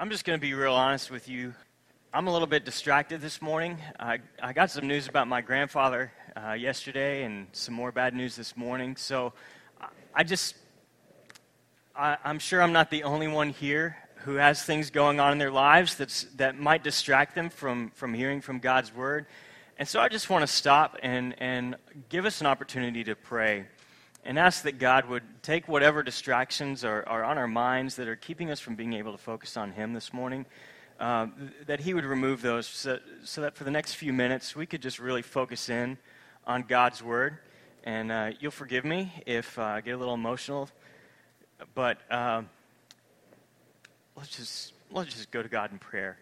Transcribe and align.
I'm 0.00 0.10
just 0.10 0.24
going 0.24 0.38
to 0.38 0.40
be 0.40 0.54
real 0.54 0.74
honest 0.74 1.10
with 1.10 1.28
you. 1.28 1.52
I'm 2.14 2.28
a 2.28 2.32
little 2.32 2.46
bit 2.46 2.64
distracted 2.64 3.20
this 3.20 3.42
morning. 3.42 3.78
I, 3.98 4.20
I 4.40 4.52
got 4.52 4.70
some 4.70 4.86
news 4.86 5.08
about 5.08 5.26
my 5.26 5.40
grandfather 5.40 6.12
uh, 6.36 6.52
yesterday 6.52 7.24
and 7.24 7.48
some 7.50 7.74
more 7.74 7.90
bad 7.90 8.14
news 8.14 8.36
this 8.36 8.56
morning. 8.56 8.94
So 8.94 9.32
I 10.14 10.22
just, 10.22 10.54
I, 11.96 12.16
I'm 12.22 12.38
sure 12.38 12.62
I'm 12.62 12.72
not 12.72 12.90
the 12.90 13.02
only 13.02 13.26
one 13.26 13.48
here 13.48 13.96
who 14.18 14.36
has 14.36 14.62
things 14.62 14.90
going 14.90 15.18
on 15.18 15.32
in 15.32 15.38
their 15.38 15.50
lives 15.50 15.96
that's, 15.96 16.28
that 16.36 16.56
might 16.56 16.84
distract 16.84 17.34
them 17.34 17.50
from, 17.50 17.90
from 17.90 18.14
hearing 18.14 18.40
from 18.40 18.60
God's 18.60 18.94
word. 18.94 19.26
And 19.78 19.88
so 19.88 19.98
I 19.98 20.08
just 20.08 20.30
want 20.30 20.42
to 20.42 20.46
stop 20.46 20.96
and, 21.02 21.34
and 21.38 21.74
give 22.08 22.24
us 22.24 22.40
an 22.40 22.46
opportunity 22.46 23.02
to 23.02 23.16
pray 23.16 23.66
and 24.24 24.38
ask 24.38 24.62
that 24.62 24.78
God 24.78 25.08
would 25.08 25.22
take 25.42 25.68
whatever 25.68 26.02
distractions 26.02 26.84
are, 26.84 27.06
are 27.08 27.24
on 27.24 27.38
our 27.38 27.48
minds 27.48 27.96
that 27.96 28.08
are 28.08 28.16
keeping 28.16 28.50
us 28.50 28.60
from 28.60 28.74
being 28.74 28.92
able 28.92 29.12
to 29.12 29.18
focus 29.18 29.56
on 29.56 29.72
Him 29.72 29.92
this 29.92 30.12
morning, 30.12 30.46
uh, 31.00 31.28
that 31.66 31.80
He 31.80 31.94
would 31.94 32.04
remove 32.04 32.42
those 32.42 32.66
so, 32.66 32.98
so, 33.24 33.40
that 33.42 33.56
for 33.56 33.64
the 33.64 33.70
next 33.70 33.94
few 33.94 34.12
minutes 34.12 34.54
we 34.54 34.66
could 34.66 34.82
just 34.82 34.98
really 34.98 35.22
focus 35.22 35.68
in 35.68 35.96
on 36.46 36.62
God's 36.62 37.02
Word. 37.02 37.38
And 37.84 38.12
uh, 38.12 38.30
you'll 38.40 38.50
forgive 38.50 38.84
me 38.84 39.12
if 39.24 39.58
uh, 39.58 39.62
I 39.62 39.80
get 39.80 39.92
a 39.92 39.96
little 39.96 40.14
emotional, 40.14 40.68
but 41.74 41.98
uh, 42.10 42.42
let's, 44.16 44.36
just, 44.36 44.72
let's 44.90 45.14
just 45.14 45.30
go 45.30 45.42
to 45.42 45.48
God 45.48 45.72
in 45.72 45.78
prayer. 45.78 46.18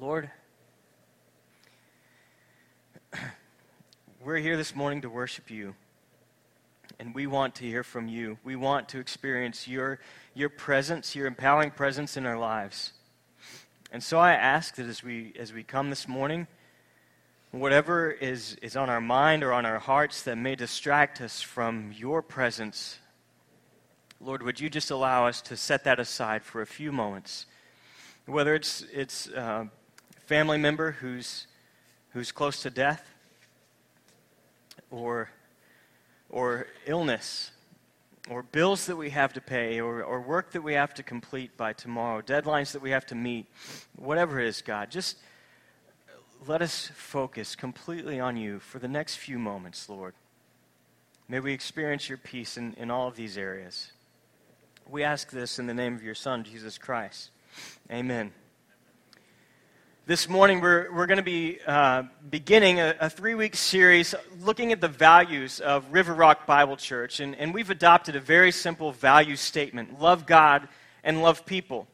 Lord, 0.00 0.30
we're 4.24 4.36
here 4.36 4.56
this 4.56 4.74
morning 4.74 5.00
to 5.02 5.10
worship 5.10 5.50
you. 5.50 5.74
And 6.98 7.14
we 7.14 7.26
want 7.26 7.54
to 7.56 7.64
hear 7.64 7.82
from 7.82 8.08
you. 8.08 8.38
We 8.44 8.56
want 8.56 8.88
to 8.90 8.98
experience 8.98 9.66
your, 9.66 10.00
your 10.34 10.48
presence, 10.48 11.14
your 11.16 11.26
empowering 11.26 11.70
presence 11.70 12.16
in 12.16 12.26
our 12.26 12.38
lives. 12.38 12.92
And 13.92 14.02
so 14.02 14.18
I 14.18 14.32
ask 14.32 14.76
that 14.76 14.86
as 14.86 15.02
we, 15.02 15.32
as 15.38 15.52
we 15.52 15.62
come 15.62 15.90
this 15.90 16.06
morning, 16.06 16.46
whatever 17.52 18.10
is, 18.10 18.56
is 18.62 18.76
on 18.76 18.90
our 18.90 19.00
mind 19.00 19.42
or 19.42 19.52
on 19.52 19.66
our 19.66 19.78
hearts 19.78 20.22
that 20.22 20.36
may 20.36 20.54
distract 20.54 21.20
us 21.20 21.40
from 21.40 21.92
your 21.96 22.22
presence, 22.22 22.98
Lord, 24.20 24.42
would 24.42 24.60
you 24.60 24.68
just 24.68 24.90
allow 24.90 25.26
us 25.26 25.40
to 25.42 25.56
set 25.56 25.84
that 25.84 25.98
aside 25.98 26.42
for 26.42 26.60
a 26.60 26.66
few 26.66 26.92
moments? 26.92 27.46
Whether 28.26 28.54
it's, 28.54 28.84
it's 28.92 29.28
a 29.28 29.68
family 30.26 30.58
member 30.58 30.92
who's, 30.92 31.46
who's 32.12 32.32
close 32.32 32.62
to 32.62 32.70
death, 32.70 33.08
or, 34.90 35.30
or 36.28 36.66
illness 36.86 37.52
or 38.28 38.42
bills 38.42 38.86
that 38.86 38.96
we 38.96 39.10
have 39.10 39.32
to 39.32 39.40
pay 39.40 39.80
or, 39.80 40.02
or 40.02 40.20
work 40.20 40.52
that 40.52 40.62
we 40.62 40.74
have 40.74 40.94
to 40.94 41.02
complete 41.02 41.56
by 41.56 41.72
tomorrow, 41.72 42.20
deadlines 42.20 42.72
that 42.72 42.82
we 42.82 42.90
have 42.90 43.06
to 43.06 43.14
meet, 43.14 43.46
whatever 43.96 44.40
it 44.40 44.46
is, 44.46 44.62
God, 44.62 44.90
just 44.90 45.16
let 46.46 46.62
us 46.62 46.90
focus 46.94 47.56
completely 47.56 48.20
on 48.20 48.36
you 48.36 48.58
for 48.58 48.78
the 48.78 48.88
next 48.88 49.16
few 49.16 49.38
moments, 49.38 49.88
Lord. 49.88 50.14
May 51.28 51.40
we 51.40 51.52
experience 51.52 52.08
your 52.08 52.18
peace 52.18 52.56
in, 52.56 52.74
in 52.74 52.90
all 52.90 53.08
of 53.08 53.16
these 53.16 53.38
areas. 53.38 53.92
We 54.88 55.04
ask 55.04 55.30
this 55.30 55.58
in 55.58 55.66
the 55.66 55.74
name 55.74 55.94
of 55.94 56.02
your 56.02 56.14
Son, 56.14 56.44
Jesus 56.44 56.78
Christ. 56.78 57.30
Amen. 57.90 58.32
This 60.10 60.28
morning, 60.28 60.60
we're, 60.60 60.92
we're 60.92 61.06
going 61.06 61.18
to 61.18 61.22
be 61.22 61.60
uh, 61.64 62.02
beginning 62.28 62.80
a, 62.80 62.96
a 62.98 63.08
three 63.08 63.36
week 63.36 63.54
series 63.54 64.12
looking 64.40 64.72
at 64.72 64.80
the 64.80 64.88
values 64.88 65.60
of 65.60 65.84
River 65.92 66.14
Rock 66.14 66.48
Bible 66.48 66.76
Church. 66.76 67.20
And, 67.20 67.36
and 67.36 67.54
we've 67.54 67.70
adopted 67.70 68.16
a 68.16 68.20
very 68.20 68.50
simple 68.50 68.90
value 68.90 69.36
statement 69.36 70.00
love 70.00 70.26
God 70.26 70.66
and 71.04 71.22
love 71.22 71.46
people. 71.46 71.86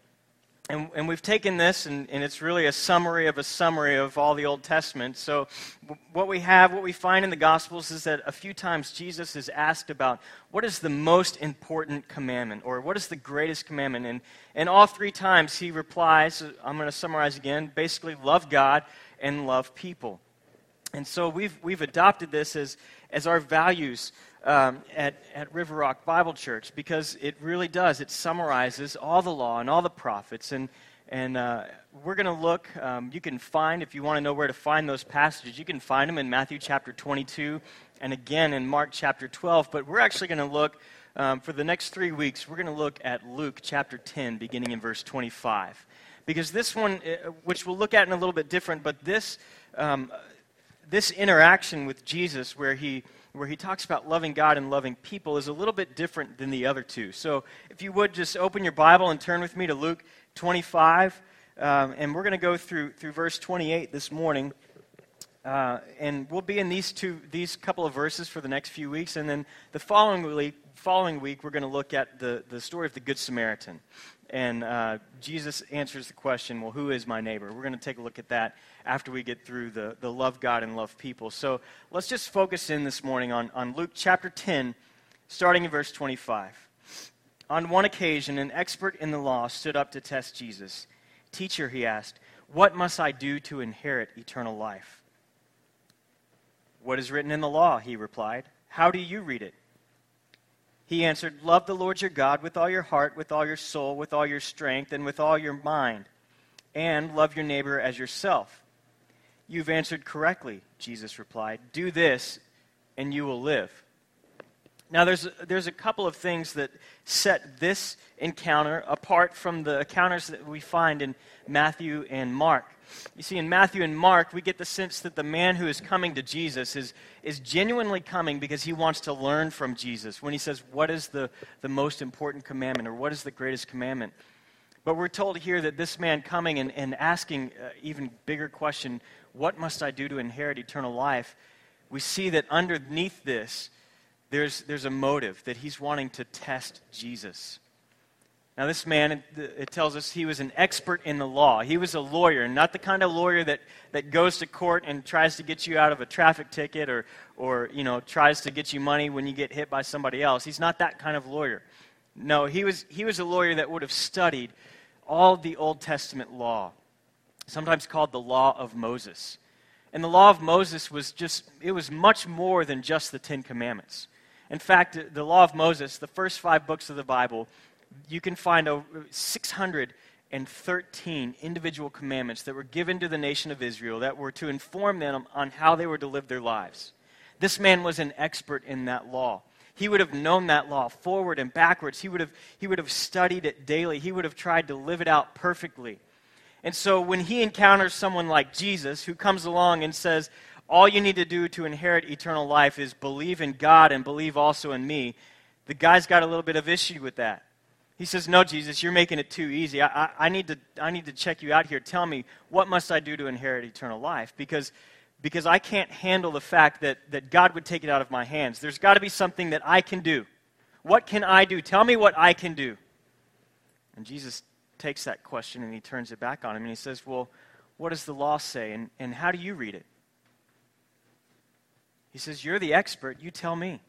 And, 0.69 0.91
and 0.97 1.06
we've 1.06 1.22
taken 1.22 1.59
this, 1.59 1.86
and, 1.86 2.11
and 2.11 2.25
it's 2.25 2.42
really 2.42 2.67
a 2.67 2.72
summary 2.72 3.28
of 3.28 3.39
a 3.39 3.45
summary 3.45 3.95
of 3.95 4.18
all 4.18 4.35
the 4.35 4.46
Old 4.46 4.64
Testament. 4.64 5.17
So, 5.17 5.46
what 6.13 6.27
we 6.27 6.40
have, 6.40 6.73
what 6.73 6.83
we 6.83 6.90
find 6.90 7.24
in 7.24 7.30
the 7.30 7.36
Gospels, 7.36 7.92
is 7.92 8.02
that 8.02 8.20
a 8.27 8.33
few 8.33 8.52
times 8.52 8.90
Jesus 8.90 9.36
is 9.36 9.48
asked 9.51 9.90
about 9.90 10.20
what 10.51 10.64
is 10.64 10.80
the 10.80 10.89
most 10.89 11.36
important 11.36 12.08
commandment, 12.08 12.63
or 12.64 12.80
what 12.80 12.96
is 12.96 13.07
the 13.07 13.14
greatest 13.14 13.64
commandment. 13.67 14.07
And, 14.07 14.20
and 14.57 14.68
all 14.68 14.89
three 14.89 15.13
times 15.13 15.57
he 15.57 15.70
replies, 15.70 16.42
uh, 16.42 16.51
I'm 16.64 16.77
going 16.77 16.89
to 16.89 16.92
summarize 16.92 17.36
again 17.36 17.70
basically, 17.73 18.17
love 18.17 18.51
God 18.51 18.83
and 19.20 19.46
love 19.46 19.73
people. 19.77 20.20
And 20.92 21.07
so, 21.07 21.29
we've, 21.29 21.57
we've 21.63 21.83
adopted 21.83 22.33
this 22.33 22.57
as, 22.57 22.77
as 23.11 23.29
our 23.29 23.39
values 23.39 24.11
um, 24.45 24.83
at, 24.95 25.23
at 25.35 25.52
River 25.52 25.77
Rock 25.77 26.05
Bible 26.05 26.33
Church 26.33 26.73
because 26.74 27.17
it 27.20 27.36
really 27.41 27.69
does. 27.69 28.01
It 28.01 28.11
summarizes 28.11 28.97
all 28.97 29.23
the 29.23 29.33
law 29.33 29.61
and 29.61 29.69
all 29.69 29.83
the 29.83 29.91
prophets. 29.91 30.52
And, 30.52 30.69
and 31.08 31.36
uh, 31.36 31.64
we're 32.05 32.14
going 32.14 32.27
to 32.27 32.33
look, 32.33 32.69
um, 32.77 33.11
you 33.13 33.20
can 33.20 33.39
find, 33.39 33.83
if 33.83 33.95
you 33.95 34.02
want 34.02 34.17
to 34.17 34.20
know 34.20 34.33
where 34.33 34.46
to 34.46 34.52
find 34.52 34.89
those 34.89 35.05
passages, 35.05 35.58
you 35.58 35.64
can 35.64 35.80
find 35.80 36.08
them 36.08 36.19
in 36.19 36.30
Matthew 36.30 36.58
chapter 36.58 36.92
22 36.92 37.61
and 38.01 38.13
again 38.13 38.52
in 38.52 38.67
Mark 38.67 38.91
chapter 38.92 39.29
12. 39.29 39.70
But 39.70 39.86
we're 39.86 40.01
actually 40.01 40.29
going 40.29 40.39
to 40.39 40.45
look, 40.45 40.80
um, 41.17 41.41
for 41.41 41.52
the 41.52 41.64
next 41.64 41.91
three 41.91 42.13
weeks, 42.13 42.48
we're 42.48 42.57
going 42.57 42.67
to 42.67 42.73
look 42.73 42.98
at 43.05 43.27
Luke 43.27 43.61
chapter 43.63 43.98
10, 43.98 44.39
beginning 44.39 44.73
in 44.73 44.80
verse 44.80 45.02
25. 45.02 45.86
Because 46.27 46.51
this 46.51 46.75
one, 46.75 47.01
uh, 47.07 47.30
which 47.45 47.67
we'll 47.67 47.77
look 47.77 47.95
at 47.95 48.07
in 48.07 48.13
a 48.13 48.17
little 48.17 48.33
bit 48.33 48.51
different, 48.51 48.83
but 48.83 49.05
this, 49.05 49.39
um, 49.77 50.13
this 50.89 51.11
interaction 51.11 51.86
with 51.86 52.05
Jesus 52.05 52.58
where 52.58 52.75
he 52.75 53.05
where 53.36 53.47
he 53.47 53.57
talks 53.57 53.85
about 53.85 54.08
loving 54.08 54.33
God 54.33 54.57
and 54.57 54.70
loving 54.70 54.97
people, 54.97 55.36
is 55.36 55.48
a 55.48 55.52
little 55.52 55.73
bit 55.73 55.95
different 55.95 56.39
than 56.39 56.51
the 56.51 56.67
other 56.67 56.83
two. 56.83 57.13
So 57.13 57.45
if 57.70 57.83
you 57.83 57.92
would 57.92 58.14
just 58.14 58.36
open 58.36 58.64
your 58.64 58.73
Bible 58.73 59.11
and 59.11 59.20
turn 59.20 59.41
with 59.41 59.57
me 59.57 59.67
to 59.67 59.74
Luke 59.74 60.02
25, 60.35 61.20
um, 61.58 61.95
and 61.96 62.14
we're 62.14 62.23
going 62.23 62.33
to 62.33 62.39
go 62.39 62.57
through, 62.57 62.92
through 62.92 63.13
verse 63.13 63.39
28 63.39 63.92
this 63.92 64.11
morning. 64.11 64.52
Uh, 65.45 65.79
and 66.01 66.29
we'll 66.30 66.42
be 66.42 66.58
in 66.58 66.69
these 66.69 66.92
two, 66.92 67.20
these 67.30 67.55
couple 67.55 67.86
of 67.86 67.95
verses 67.95 68.29
for 68.29 68.41
the 68.41 68.48
next 68.48 68.70
few 68.70 68.91
weeks, 68.91 69.17
and 69.17 69.30
then 69.30 69.46
the 69.73 69.79
following 69.79 70.23
week, 70.23 70.55
following 70.75 71.20
week 71.20 71.45
we're 71.45 71.51
going 71.51 71.63
to 71.63 71.69
look 71.69 71.95
at 71.95 72.19
the, 72.19 72.42
the 72.48 72.61
story 72.61 72.86
of 72.86 72.95
the 72.95 73.01
Good 73.01 73.17
Samaritan. 73.17 73.80
And 74.30 74.64
uh, 74.64 74.98
Jesus 75.20 75.63
answers 75.70 76.08
the 76.08 76.14
question, 76.14 76.61
well, 76.61 76.73
who 76.73 76.91
is 76.91 77.07
my 77.07 77.20
neighbor? 77.20 77.52
We're 77.52 77.63
going 77.63 77.75
to 77.75 77.79
take 77.79 77.98
a 77.98 78.02
look 78.02 78.19
at 78.19 78.29
that 78.30 78.57
after 78.86 79.11
we 79.11 79.23
get 79.23 79.45
through 79.45 79.70
the, 79.70 79.97
the 80.01 80.11
love 80.11 80.41
God 80.41 80.63
and 80.63 80.77
love 80.77 80.97
people. 80.97 81.30
So 81.30 81.61
let's 81.91 82.08
just 82.08 82.30
focus 82.30 82.70
in 82.70 82.85
this 82.85 83.02
morning 83.05 83.33
on, 83.33 83.51
on 83.55 83.74
Luke 83.74 83.91
chapter 83.95 84.30
10, 84.30 84.74
starting 85.29 85.64
in 85.64 85.70
verse 85.70 85.92
25. 85.92 86.69
On 87.51 87.69
one 87.69 87.85
occasion, 87.85 88.39
an 88.39 88.51
expert 88.52 88.96
in 88.96 89.11
the 89.11 89.19
law 89.19 89.46
stood 89.48 89.77
up 89.77 89.92
to 89.92 90.01
test 90.01 90.36
Jesus. 90.36 90.86
Teacher, 91.33 91.69
he 91.69 91.85
asked, 91.85 92.19
what 92.52 92.75
must 92.75 93.01
I 93.01 93.13
do 93.13 93.41
to 93.41 93.61
inherit 93.61 94.11
eternal 94.17 94.57
life? 94.57 95.02
What 96.83 96.98
is 96.98 97.11
written 97.11 97.30
in 97.30 97.41
the 97.41 97.48
law? 97.48 97.79
He 97.79 97.96
replied. 97.96 98.45
How 98.69 98.91
do 98.91 98.98
you 98.98 99.20
read 99.20 99.42
it? 99.42 99.55
He 100.86 101.05
answered, 101.05 101.42
Love 101.42 101.67
the 101.67 101.75
Lord 101.75 102.01
your 102.01 102.11
God 102.11 102.42
with 102.42 102.57
all 102.57 102.70
your 102.70 102.83
heart, 102.83 103.17
with 103.17 103.33
all 103.33 103.45
your 103.45 103.57
soul, 103.57 103.96
with 103.96 104.13
all 104.13 104.25
your 104.25 104.39
strength, 104.39 104.92
and 104.92 105.05
with 105.05 105.19
all 105.19 105.36
your 105.36 105.55
mind, 105.55 106.05
and 106.75 107.17
love 107.17 107.35
your 107.35 107.45
neighbor 107.45 107.80
as 107.80 107.98
yourself. 107.98 108.63
You've 109.48 109.68
answered 109.68 110.05
correctly, 110.05 110.61
Jesus 110.79 111.18
replied. 111.18 111.61
Do 111.73 111.90
this, 111.90 112.39
and 112.96 113.14
you 113.14 113.24
will 113.24 113.40
live. 113.40 113.70
Now, 114.90 115.05
there's, 115.05 115.27
there's 115.46 115.67
a 115.67 115.73
couple 115.73 116.07
of 116.07 116.14
things 116.14 116.52
that 116.52 116.70
set 117.05 117.58
this 117.58 117.96
encounter 118.18 118.84
apart 118.86 119.34
from 119.34 119.64
the 119.64 119.80
encounters 119.80 120.29
that 120.29 120.46
we 120.46 120.61
find 120.61 121.02
in 121.02 121.17
Matthew 121.48 122.07
and 122.08 122.34
Mark. 122.34 122.64
You 123.17 123.24
see, 123.24 123.36
in 123.36 123.48
Matthew 123.48 123.83
and 123.83 123.98
Mark, 123.98 124.33
we 124.33 124.40
get 124.40 124.58
the 124.58 124.64
sense 124.64 125.01
that 125.01 125.17
the 125.17 125.24
man 125.24 125.57
who 125.57 125.67
is 125.67 125.80
coming 125.80 126.14
to 126.14 126.23
Jesus 126.23 126.77
is, 126.77 126.95
is 127.24 127.40
genuinely 127.40 128.00
coming 128.00 128.38
because 128.38 128.62
he 128.62 128.73
wants 128.73 129.00
to 129.02 129.12
learn 129.12 129.50
from 129.50 129.75
Jesus. 129.75 130.23
When 130.23 130.32
he 130.32 130.38
says, 130.38 130.62
What 130.70 130.88
is 130.88 131.08
the, 131.08 131.31
the 131.62 131.69
most 131.69 132.00
important 132.00 132.44
commandment, 132.44 132.87
or 132.88 132.94
what 132.94 133.10
is 133.10 133.25
the 133.25 133.32
greatest 133.32 133.66
commandment? 133.66 134.12
But 134.84 134.96
we're 134.96 135.08
told 135.08 135.38
here 135.38 135.60
that 135.62 135.76
this 135.76 135.98
man 135.98 136.22
coming 136.22 136.60
and, 136.60 136.70
and 136.70 136.94
asking 136.94 137.50
uh, 137.60 137.70
even 137.82 138.10
bigger 138.25 138.48
question, 138.48 139.02
What 139.36 139.58
must 139.58 139.82
I 139.82 139.90
do 139.90 140.08
to 140.08 140.18
inherit 140.18 140.58
eternal 140.58 140.94
life? 140.94 141.36
We 141.90 142.00
see 142.00 142.30
that 142.30 142.46
underneath 142.50 143.22
this, 143.24 143.70
there's, 144.30 144.62
there's 144.62 144.84
a 144.84 144.90
motive 144.90 145.42
that 145.44 145.58
he's 145.58 145.80
wanting 145.80 146.10
to 146.10 146.24
test 146.24 146.80
Jesus. 146.90 147.58
Now, 148.56 148.66
this 148.66 148.86
man, 148.86 149.22
it 149.36 149.70
tells 149.70 149.96
us 149.96 150.10
he 150.10 150.24
was 150.24 150.40
an 150.40 150.50
expert 150.56 151.02
in 151.04 151.18
the 151.18 151.26
law. 151.26 151.60
He 151.60 151.76
was 151.76 151.94
a 151.94 152.00
lawyer, 152.00 152.48
not 152.48 152.72
the 152.72 152.78
kind 152.78 153.02
of 153.02 153.12
lawyer 153.12 153.44
that, 153.44 153.60
that 153.92 154.10
goes 154.10 154.38
to 154.38 154.46
court 154.46 154.84
and 154.86 155.04
tries 155.04 155.36
to 155.36 155.42
get 155.42 155.66
you 155.66 155.78
out 155.78 155.92
of 155.92 156.00
a 156.00 156.06
traffic 156.06 156.50
ticket 156.50 156.88
or, 156.88 157.04
or, 157.36 157.68
you 157.74 157.84
know, 157.84 158.00
tries 158.00 158.40
to 158.42 158.50
get 158.50 158.72
you 158.72 158.80
money 158.80 159.10
when 159.10 159.26
you 159.26 159.34
get 159.34 159.52
hit 159.52 159.68
by 159.68 159.82
somebody 159.82 160.22
else. 160.22 160.42
He's 160.42 160.58
not 160.58 160.78
that 160.78 160.98
kind 160.98 161.18
of 161.18 161.26
lawyer. 161.26 161.62
No, 162.14 162.46
he 162.46 162.64
was, 162.64 162.86
he 162.88 163.04
was 163.04 163.18
a 163.18 163.24
lawyer 163.24 163.56
that 163.56 163.70
would 163.70 163.82
have 163.82 163.92
studied 163.92 164.50
all 165.06 165.36
the 165.36 165.56
Old 165.56 165.82
Testament 165.82 166.32
law, 166.32 166.72
sometimes 167.46 167.87
called 167.87 168.12
the 168.12 168.20
law 168.20 168.56
of 168.58 168.75
Moses. 168.75 169.38
And 169.93 170.02
the 170.02 170.08
law 170.08 170.31
of 170.31 170.43
Moses 170.43 170.90
was 170.90 171.12
just, 171.12 171.44
it 171.60 171.72
was 171.72 171.90
much 171.90 172.26
more 172.26 172.64
than 172.64 172.82
just 172.82 173.12
the 173.12 173.19
Ten 173.19 173.43
Commandments. 173.43 174.08
In 174.50 174.58
fact, 174.58 175.14
the 175.14 175.25
law 175.25 175.44
of 175.44 175.54
Moses, 175.54 175.98
the 175.98 176.06
first 176.06 176.40
five 176.40 176.66
books 176.66 176.90
of 176.90 176.96
the 176.96 177.02
Bible, 177.02 177.48
you 178.08 178.20
can 178.20 178.37
find 178.37 178.69
over 178.69 179.06
613 179.10 181.34
individual 181.40 181.90
commandments 181.90 182.43
that 182.43 182.54
were 182.54 182.62
given 182.62 182.98
to 183.00 183.08
the 183.08 183.19
nation 183.19 183.50
of 183.50 183.62
Israel 183.62 184.00
that 184.00 184.16
were 184.16 184.32
to 184.32 184.48
inform 184.48 184.98
them 184.98 185.26
on 185.34 185.50
how 185.50 185.75
they 185.75 185.87
were 185.87 185.98
to 185.98 186.06
live 186.06 186.28
their 186.28 186.40
lives. 186.40 186.93
This 187.38 187.58
man 187.58 187.82
was 187.82 187.98
an 187.98 188.14
expert 188.16 188.64
in 188.64 188.87
that 188.87 189.10
law. 189.10 189.43
He 189.75 189.88
would 189.88 190.00
have 190.00 190.14
known 190.14 190.46
that 190.46 190.70
law 190.70 190.88
forward 190.88 191.38
and 191.38 191.52
backwards. 191.52 192.00
He 192.00 192.08
would 192.08 192.20
have, 192.20 192.32
he 192.58 192.66
would 192.66 192.78
have 192.78 192.90
studied 192.90 193.44
it 193.44 193.66
daily. 193.66 193.98
He 193.98 194.10
would 194.10 194.25
have 194.25 194.34
tried 194.34 194.69
to 194.69 194.75
live 194.75 195.02
it 195.02 195.08
out 195.08 195.34
perfectly. 195.34 195.98
And 196.66 196.74
so 196.74 197.00
when 197.00 197.20
he 197.20 197.42
encounters 197.42 197.94
someone 197.94 198.26
like 198.26 198.52
Jesus 198.52 199.04
who 199.04 199.14
comes 199.14 199.44
along 199.44 199.84
and 199.84 199.94
says, 199.94 200.30
All 200.68 200.88
you 200.88 201.00
need 201.00 201.14
to 201.14 201.24
do 201.24 201.46
to 201.50 201.64
inherit 201.64 202.10
eternal 202.10 202.44
life 202.44 202.80
is 202.80 202.92
believe 202.92 203.40
in 203.40 203.52
God 203.52 203.92
and 203.92 204.02
believe 204.02 204.36
also 204.36 204.72
in 204.72 204.84
me, 204.84 205.14
the 205.66 205.74
guy's 205.74 206.08
got 206.08 206.24
a 206.24 206.26
little 206.26 206.42
bit 206.42 206.56
of 206.56 206.68
issue 206.68 207.00
with 207.00 207.14
that. 207.16 207.44
He 207.96 208.04
says, 208.04 208.26
No, 208.26 208.42
Jesus, 208.42 208.82
you're 208.82 208.90
making 208.90 209.20
it 209.20 209.30
too 209.30 209.46
easy. 209.46 209.80
I, 209.80 209.86
I, 209.86 210.10
I, 210.18 210.28
need 210.28 210.48
to, 210.48 210.58
I 210.82 210.90
need 210.90 211.06
to 211.06 211.12
check 211.12 211.40
you 211.40 211.52
out 211.52 211.68
here. 211.68 211.78
Tell 211.78 212.04
me, 212.04 212.24
what 212.48 212.66
must 212.66 212.90
I 212.90 212.98
do 212.98 213.16
to 213.16 213.28
inherit 213.28 213.64
eternal 213.64 214.00
life? 214.00 214.34
Because 214.36 214.72
because 215.22 215.46
I 215.46 215.60
can't 215.60 215.90
handle 215.92 216.32
the 216.32 216.40
fact 216.40 216.80
that, 216.80 216.98
that 217.12 217.30
God 217.30 217.54
would 217.54 217.64
take 217.64 217.84
it 217.84 217.90
out 217.90 218.02
of 218.02 218.10
my 218.10 218.24
hands. 218.24 218.58
There's 218.58 218.78
got 218.78 218.94
to 218.94 219.00
be 219.00 219.08
something 219.08 219.50
that 219.50 219.62
I 219.64 219.82
can 219.82 220.00
do. 220.00 220.26
What 220.82 221.06
can 221.06 221.22
I 221.22 221.44
do? 221.44 221.60
Tell 221.60 221.84
me 221.84 221.94
what 221.94 222.19
I 222.19 222.32
can 222.32 222.54
do. 222.54 222.76
And 223.96 224.04
Jesus 224.04 224.42
takes 224.78 225.05
that 225.05 225.25
question 225.25 225.62
and 225.62 225.73
he 225.73 225.81
turns 225.81 226.12
it 226.12 226.20
back 226.20 226.44
on 226.44 226.56
him 226.56 226.62
and 226.62 226.70
he 226.70 226.76
says, 226.76 227.06
Well, 227.06 227.28
what 227.76 227.90
does 227.90 228.05
the 228.05 228.14
law 228.14 228.38
say? 228.38 228.73
And, 228.73 228.90
and 228.99 229.14
how 229.14 229.31
do 229.31 229.38
you 229.38 229.55
read 229.55 229.75
it? 229.75 229.87
He 232.11 232.19
says, 232.19 232.44
You're 232.44 232.58
the 232.58 232.75
expert. 232.75 233.20
You 233.20 233.31
tell 233.31 233.56
me. 233.56 233.81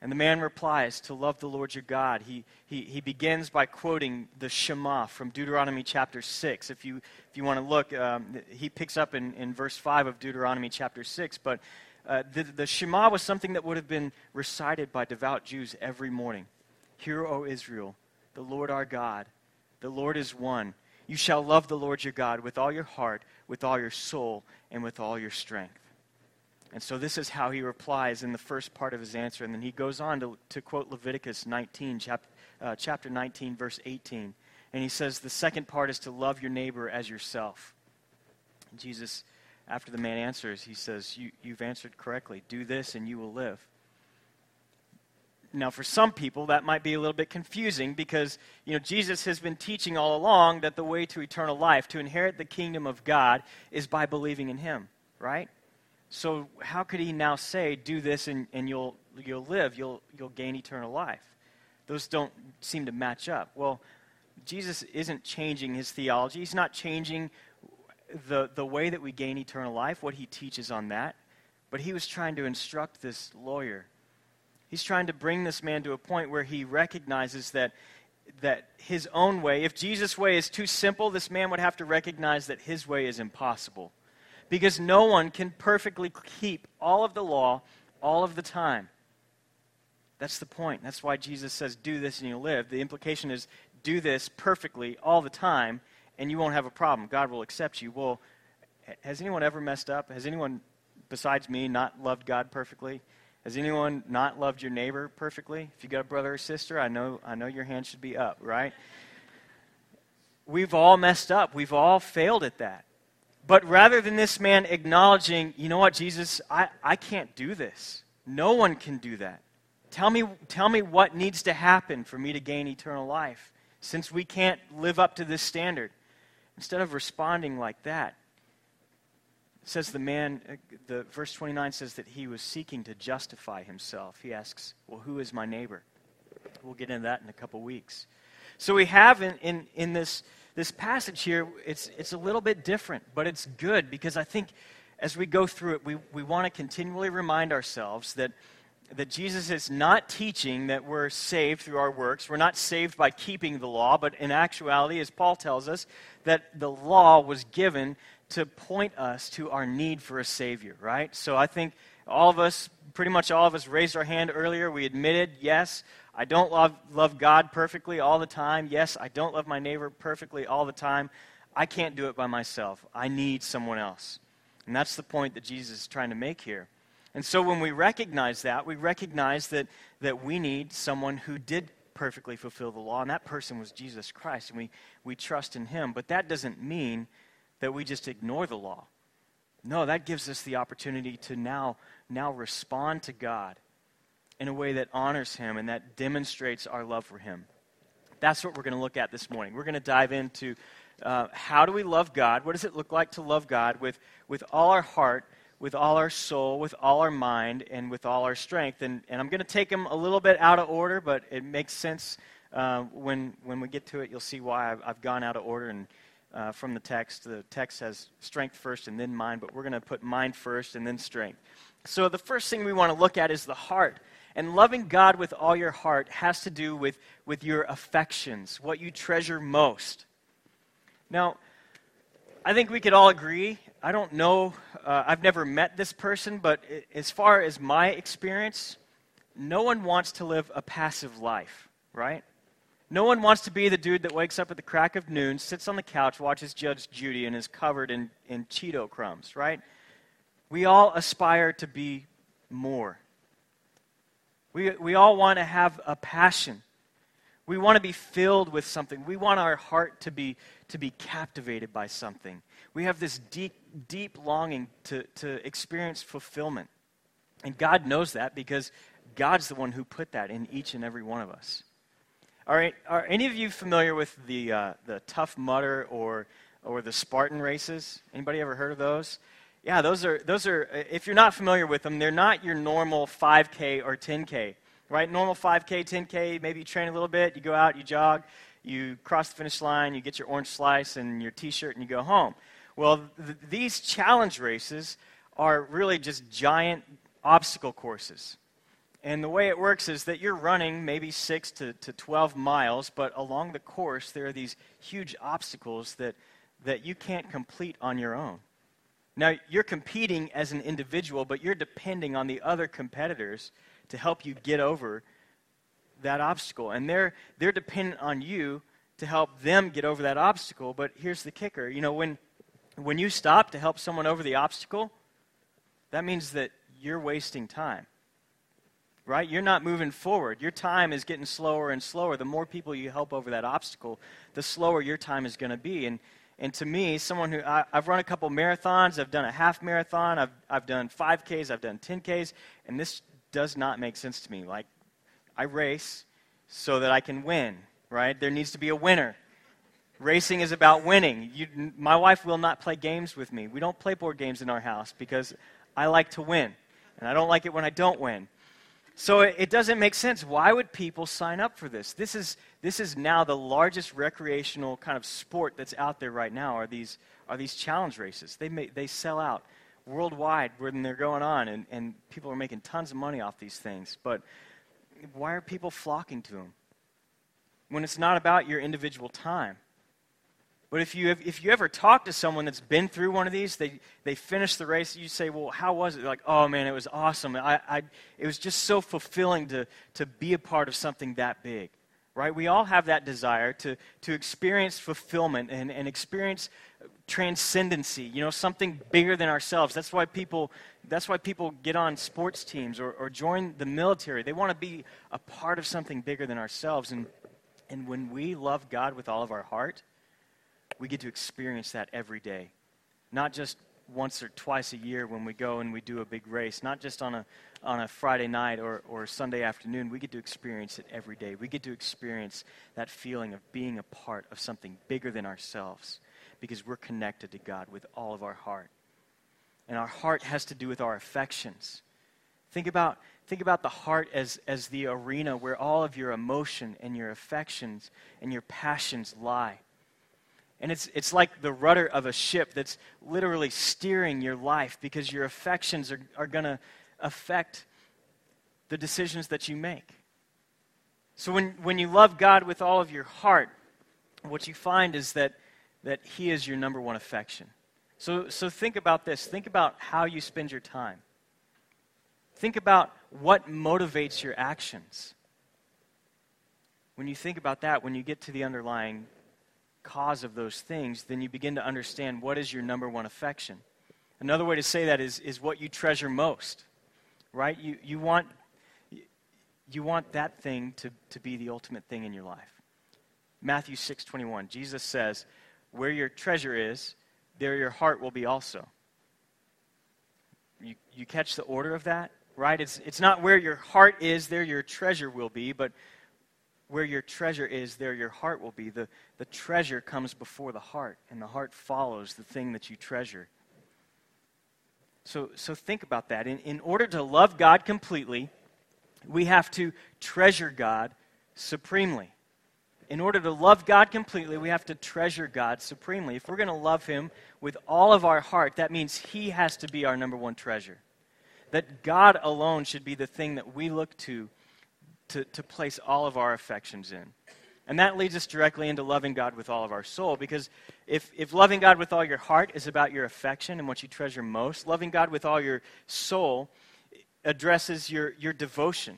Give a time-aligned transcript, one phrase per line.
[0.00, 2.22] And the man replies, To love the Lord your God.
[2.22, 6.70] He, he, he begins by quoting the Shema from Deuteronomy chapter 6.
[6.70, 10.06] If you, if you want to look, um, he picks up in, in verse 5
[10.06, 11.38] of Deuteronomy chapter 6.
[11.38, 11.60] But
[12.06, 16.10] uh, the, the Shema was something that would have been recited by devout Jews every
[16.10, 16.46] morning.
[16.96, 17.96] Hear, O Israel,
[18.34, 19.26] the Lord our God,
[19.80, 20.74] the Lord is one.
[21.06, 24.44] You shall love the Lord your God with all your heart, with all your soul,
[24.70, 25.78] and with all your strength.
[26.72, 29.44] And so this is how he replies in the first part of his answer.
[29.44, 32.22] And then he goes on to, to quote Leviticus 19, chap,
[32.60, 34.34] uh, chapter 19, verse 18.
[34.72, 37.74] And he says, the second part is to love your neighbor as yourself.
[38.76, 39.24] Jesus,
[39.66, 42.42] after the man answers, he says, you, You've answered correctly.
[42.48, 43.66] Do this and you will live.
[45.52, 49.24] Now, for some people, that might be a little bit confusing because, you know, Jesus
[49.24, 52.86] has been teaching all along that the way to eternal life, to inherit the kingdom
[52.86, 55.48] of God, is by believing in him, right?
[56.10, 60.28] So how could he now say, do this and, and you'll, you'll live, you'll, you'll
[60.30, 61.22] gain eternal life?
[61.86, 63.50] Those don't seem to match up.
[63.54, 63.80] Well,
[64.44, 66.40] Jesus isn't changing his theology.
[66.40, 67.30] He's not changing
[68.28, 71.16] the, the way that we gain eternal life, what he teaches on that.
[71.70, 73.86] But he was trying to instruct this lawyer.
[74.68, 77.72] He's trying to bring this man to a point where he recognizes that,
[78.42, 81.84] that his own way, if Jesus' way is too simple, this man would have to
[81.84, 83.92] recognize that his way is impossible
[84.48, 87.62] because no one can perfectly keep all of the law
[88.02, 88.88] all of the time.
[90.18, 90.82] That's the point.
[90.82, 92.68] That's why Jesus says, do this and you'll live.
[92.68, 93.46] The implication is,
[93.82, 95.80] do this perfectly all the time,
[96.18, 97.08] and you won't have a problem.
[97.08, 97.92] God will accept you.
[97.92, 98.20] Well,
[99.02, 100.10] has anyone ever messed up?
[100.10, 100.60] Has anyone,
[101.08, 103.00] besides me, not loved God perfectly?
[103.48, 105.70] Has anyone not loved your neighbor perfectly?
[105.74, 108.14] If you got a brother or sister, I know, I know your hand should be
[108.14, 108.74] up, right?
[110.44, 111.54] We've all messed up.
[111.54, 112.84] We've all failed at that.
[113.46, 118.02] But rather than this man acknowledging, you know what, Jesus, I, I can't do this.
[118.26, 119.40] No one can do that.
[119.90, 123.50] Tell me, tell me what needs to happen for me to gain eternal life,
[123.80, 125.90] since we can't live up to this standard.
[126.58, 128.14] Instead of responding like that,
[129.68, 130.52] says the man, uh,
[130.86, 134.20] the verse 29 says that he was seeking to justify himself.
[134.22, 135.82] He asks, Well, who is my neighbor?
[136.62, 138.06] We'll get into that in a couple weeks.
[138.56, 140.22] So we have in, in, in this
[140.58, 144.48] this passage here, it's, it's a little bit different, but it's good because I think
[144.98, 148.32] as we go through it, we, we want to continually remind ourselves that,
[148.96, 152.28] that Jesus is not teaching that we're saved through our works.
[152.28, 155.86] We're not saved by keeping the law, but in actuality, as Paul tells us,
[156.24, 157.96] that the law was given
[158.30, 161.14] to point us to our need for a Savior, right?
[161.14, 161.74] So I think
[162.06, 164.70] all of us, pretty much all of us, raised our hand earlier.
[164.70, 165.82] We admitted, yes,
[166.14, 168.68] I don't love, love God perfectly all the time.
[168.70, 171.10] Yes, I don't love my neighbor perfectly all the time.
[171.54, 172.84] I can't do it by myself.
[172.94, 174.18] I need someone else.
[174.66, 176.68] And that's the point that Jesus is trying to make here.
[177.14, 179.66] And so when we recognize that, we recognize that,
[180.00, 184.12] that we need someone who did perfectly fulfill the law, and that person was Jesus
[184.12, 184.70] Christ, and we,
[185.02, 185.92] we trust in him.
[185.92, 187.08] But that doesn't mean
[187.60, 188.86] that we just ignore the law.
[189.64, 191.76] No, that gives us the opportunity to now,
[192.08, 193.56] now respond to God
[194.40, 197.44] in a way that honors Him and that demonstrates our love for Him.
[198.20, 199.54] That's what we're going to look at this morning.
[199.54, 200.54] We're going to dive into
[201.02, 202.44] uh, how do we love God?
[202.44, 205.24] What does it look like to love God with, with all our heart,
[205.60, 208.82] with all our soul, with all our mind, and with all our strength?
[208.82, 211.44] And, and I'm going to take them a little bit out of order, but it
[211.44, 212.16] makes sense
[212.52, 214.10] uh, when, when we get to it.
[214.10, 215.68] You'll see why I've, I've gone out of order.
[215.68, 215.86] And
[216.34, 219.72] uh, from the text, the text has strength first and then mind, but we're going
[219.72, 221.38] to put mind first and then strength.
[221.84, 223.98] So the first thing we want to look at is the heart.
[224.36, 228.78] And loving God with all your heart has to do with, with your affections, what
[228.78, 230.06] you treasure most.
[231.10, 231.38] Now,
[232.44, 233.58] I think we could all agree.
[233.82, 234.54] I don't know,
[234.84, 236.60] uh, I've never met this person, but
[236.94, 238.76] as far as my experience,
[239.34, 242.22] no one wants to live a passive life, right?
[242.90, 245.38] No one wants to be the dude that wakes up at the crack of noon,
[245.38, 249.60] sits on the couch, watches Judge Judy, and is covered in, in Cheeto crumbs, right?
[250.48, 252.06] We all aspire to be
[252.48, 252.98] more.
[254.54, 256.62] We, we all want to have a passion.
[257.46, 259.04] We want to be filled with something.
[259.04, 260.36] We want our heart to be,
[260.68, 262.40] to be captivated by something.
[262.72, 263.54] We have this deep,
[263.88, 266.68] deep longing to, to experience fulfillment.
[267.44, 268.72] And God knows that because
[269.14, 271.62] God's the one who put that in each and every one of us.
[272.48, 276.26] All right, are any of you familiar with the, uh, the Tough Mudder or,
[276.64, 278.00] or the Spartan races?
[278.14, 279.18] Anybody ever heard of those?
[279.62, 283.06] Yeah, those are, those are, if you're not familiar with them, they're not your normal
[283.06, 284.54] 5K or 10K,
[284.88, 285.12] right?
[285.12, 288.22] Normal 5K, 10K, maybe you train a little bit, you go out, you jog,
[288.62, 291.82] you cross the finish line, you get your orange slice and your t shirt, and
[291.82, 292.34] you go home.
[292.76, 294.96] Well, th- these challenge races
[295.36, 296.82] are really just giant
[297.22, 298.38] obstacle courses.
[299.08, 302.90] And the way it works is that you're running maybe 6 to, to 12 miles,
[302.90, 306.14] but along the course, there are these huge obstacles that,
[306.66, 308.40] that you can't complete on your own.
[309.16, 313.50] Now, you're competing as an individual, but you're depending on the other competitors
[313.88, 315.02] to help you get over
[316.02, 316.70] that obstacle.
[316.70, 318.60] And they're, they're dependent on you
[318.98, 320.74] to help them get over that obstacle.
[320.74, 322.18] But here's the kicker you know, when,
[322.76, 324.92] when you stop to help someone over the obstacle,
[325.92, 327.86] that means that you're wasting time
[329.08, 329.28] right?
[329.28, 330.42] You're not moving forward.
[330.42, 332.18] Your time is getting slower and slower.
[332.18, 333.98] The more people you help over that obstacle,
[334.34, 335.86] the slower your time is going to be.
[335.86, 335.98] And,
[336.38, 339.62] and to me, someone who I, have run a couple marathons, I've done a half
[339.62, 342.34] marathon, I've, I've done 5Ks, I've done 10Ks,
[342.66, 343.00] and this
[343.32, 344.44] does not make sense to me.
[344.44, 344.66] Like,
[345.38, 346.04] I race
[346.46, 347.56] so that I can win,
[347.88, 348.18] right?
[348.18, 349.16] There needs to be a winner.
[349.98, 351.30] Racing is about winning.
[351.34, 353.48] You, my wife will not play games with me.
[353.48, 355.34] We don't play board games in our house because
[355.74, 356.54] I like to win,
[356.98, 358.28] and I don't like it when I don't win.
[359.00, 360.24] So it, doesn't make sense.
[360.24, 361.92] Why would people sign up for this?
[361.92, 366.32] This is, this is now the largest recreational kind of sport that's out there right
[366.32, 368.34] now are these, are these challenge races.
[368.34, 369.44] They, may, they sell out
[369.86, 373.56] worldwide when they're going on, and, and people are making tons of money off these
[373.56, 373.96] things.
[374.02, 374.20] But
[375.12, 376.54] why are people flocking to them?
[377.68, 379.58] When it's not about your individual time.
[380.70, 383.56] But if you, if you ever talk to someone that's been through one of these,
[383.56, 386.00] they, they finish the race, you say, Well, how was it?
[386.00, 387.36] They're like, oh man, it was awesome.
[387.36, 387.82] I, I,
[388.18, 391.70] it was just so fulfilling to, to be a part of something that big.
[392.14, 392.34] Right?
[392.34, 396.50] We all have that desire to, to experience fulfillment and, and experience
[397.06, 399.72] transcendency, you know, something bigger than ourselves.
[399.72, 400.50] That's why people,
[400.88, 404.24] that's why people get on sports teams or, or join the military.
[404.24, 406.90] They want to be a part of something bigger than ourselves.
[406.90, 407.06] And,
[407.70, 409.82] and when we love God with all of our heart,
[410.78, 412.50] we get to experience that every day.
[413.12, 413.56] Not just
[413.94, 416.80] once or twice a year when we go and we do a big race, not
[416.80, 417.26] just on a,
[417.62, 419.88] on a Friday night or, or Sunday afternoon.
[419.88, 421.34] We get to experience it every day.
[421.34, 422.44] We get to experience
[422.74, 426.00] that feeling of being a part of something bigger than ourselves
[426.40, 428.70] because we're connected to God with all of our heart.
[429.68, 431.82] And our heart has to do with our affections.
[432.50, 436.76] Think about, think about the heart as, as the arena where all of your emotion
[436.80, 437.90] and your affections
[438.22, 439.60] and your passions lie.
[440.60, 445.12] And it's, it's like the rudder of a ship that's literally steering your life because
[445.12, 446.58] your affections are, are going to
[446.98, 447.64] affect
[448.68, 449.94] the decisions that you make.
[451.14, 453.50] So when, when you love God with all of your heart,
[454.22, 455.34] what you find is that,
[455.84, 457.48] that He is your number one affection.
[457.98, 459.26] So, so think about this.
[459.26, 460.98] Think about how you spend your time.
[462.36, 465.14] Think about what motivates your actions.
[466.94, 469.06] When you think about that, when you get to the underlying
[469.88, 473.56] cause of those things, then you begin to understand what is your number one affection.
[474.20, 476.64] Another way to say that is, is what you treasure most,
[477.32, 477.58] right?
[477.58, 478.26] You, you, want,
[479.72, 482.62] you want that thing to, to be the ultimate thing in your life.
[483.40, 485.24] Matthew 6 21, Jesus says,
[485.70, 486.94] Where your treasure is,
[487.38, 488.68] there your heart will be also.
[490.60, 492.60] You, you catch the order of that, right?
[492.60, 495.72] It's, it's not where your heart is, there your treasure will be, but
[496.68, 498.70] where your treasure is, there your heart will be.
[498.70, 502.76] The, the treasure comes before the heart, and the heart follows the thing that you
[502.76, 503.28] treasure.
[505.04, 506.26] So, so think about that.
[506.26, 508.28] In, in order to love God completely,
[509.06, 510.92] we have to treasure God
[511.34, 512.10] supremely.
[512.90, 516.16] In order to love God completely, we have to treasure God supremely.
[516.16, 517.10] If we're going to love Him
[517.40, 520.78] with all of our heart, that means He has to be our number one treasure.
[521.50, 524.28] That God alone should be the thing that we look to
[525.08, 527.12] to, to place all of our affections in.
[527.66, 530.16] And that leads us directly into loving God with all of our soul.
[530.16, 530.48] Because
[530.86, 533.88] if, if loving God with all your heart is about your affection and what you
[533.88, 536.48] treasure most, loving God with all your soul
[537.24, 538.96] addresses your, your devotion.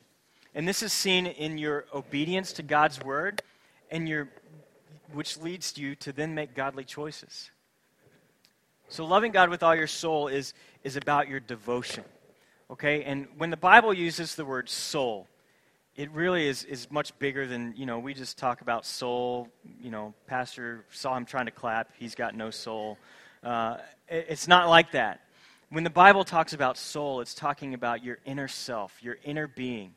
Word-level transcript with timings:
And 0.55 0.65
this 0.67 0.81
is 0.81 0.93
seen 0.93 1.27
in 1.27 1.57
your 1.57 1.85
obedience 1.93 2.53
to 2.53 2.63
God's 2.63 3.01
word, 3.01 3.41
and 3.89 4.07
your, 4.07 4.29
which 5.13 5.37
leads 5.37 5.77
you 5.77 5.95
to 5.95 6.13
then 6.13 6.33
make 6.33 6.55
godly 6.55 6.85
choices. 6.85 7.51
So, 8.87 9.05
loving 9.05 9.31
God 9.31 9.49
with 9.49 9.63
all 9.63 9.75
your 9.75 9.87
soul 9.87 10.27
is, 10.27 10.53
is 10.83 10.97
about 10.97 11.29
your 11.29 11.39
devotion. 11.39 12.03
Okay? 12.69 13.03
And 13.03 13.27
when 13.37 13.49
the 13.49 13.57
Bible 13.57 13.93
uses 13.93 14.35
the 14.35 14.43
word 14.43 14.69
soul, 14.69 15.27
it 16.01 16.09
really 16.13 16.47
is, 16.47 16.63
is 16.63 16.89
much 16.89 17.17
bigger 17.19 17.45
than, 17.45 17.75
you 17.77 17.85
know, 17.85 17.99
we 17.99 18.15
just 18.15 18.35
talk 18.35 18.61
about 18.61 18.87
soul. 18.87 19.47
You 19.79 19.91
know, 19.91 20.15
Pastor 20.25 20.83
saw 20.89 21.15
him 21.15 21.25
trying 21.25 21.45
to 21.45 21.51
clap, 21.51 21.91
he's 21.99 22.15
got 22.15 22.33
no 22.33 22.49
soul. 22.49 22.97
Uh, 23.43 23.77
it, 24.09 24.25
it's 24.29 24.47
not 24.47 24.67
like 24.67 24.93
that. 24.93 25.21
When 25.69 25.83
the 25.83 25.91
Bible 25.91 26.23
talks 26.23 26.53
about 26.53 26.75
soul, 26.75 27.21
it's 27.21 27.35
talking 27.35 27.75
about 27.75 28.03
your 28.03 28.17
inner 28.25 28.47
self, 28.47 28.97
your 29.03 29.19
inner 29.23 29.47
being, 29.47 29.93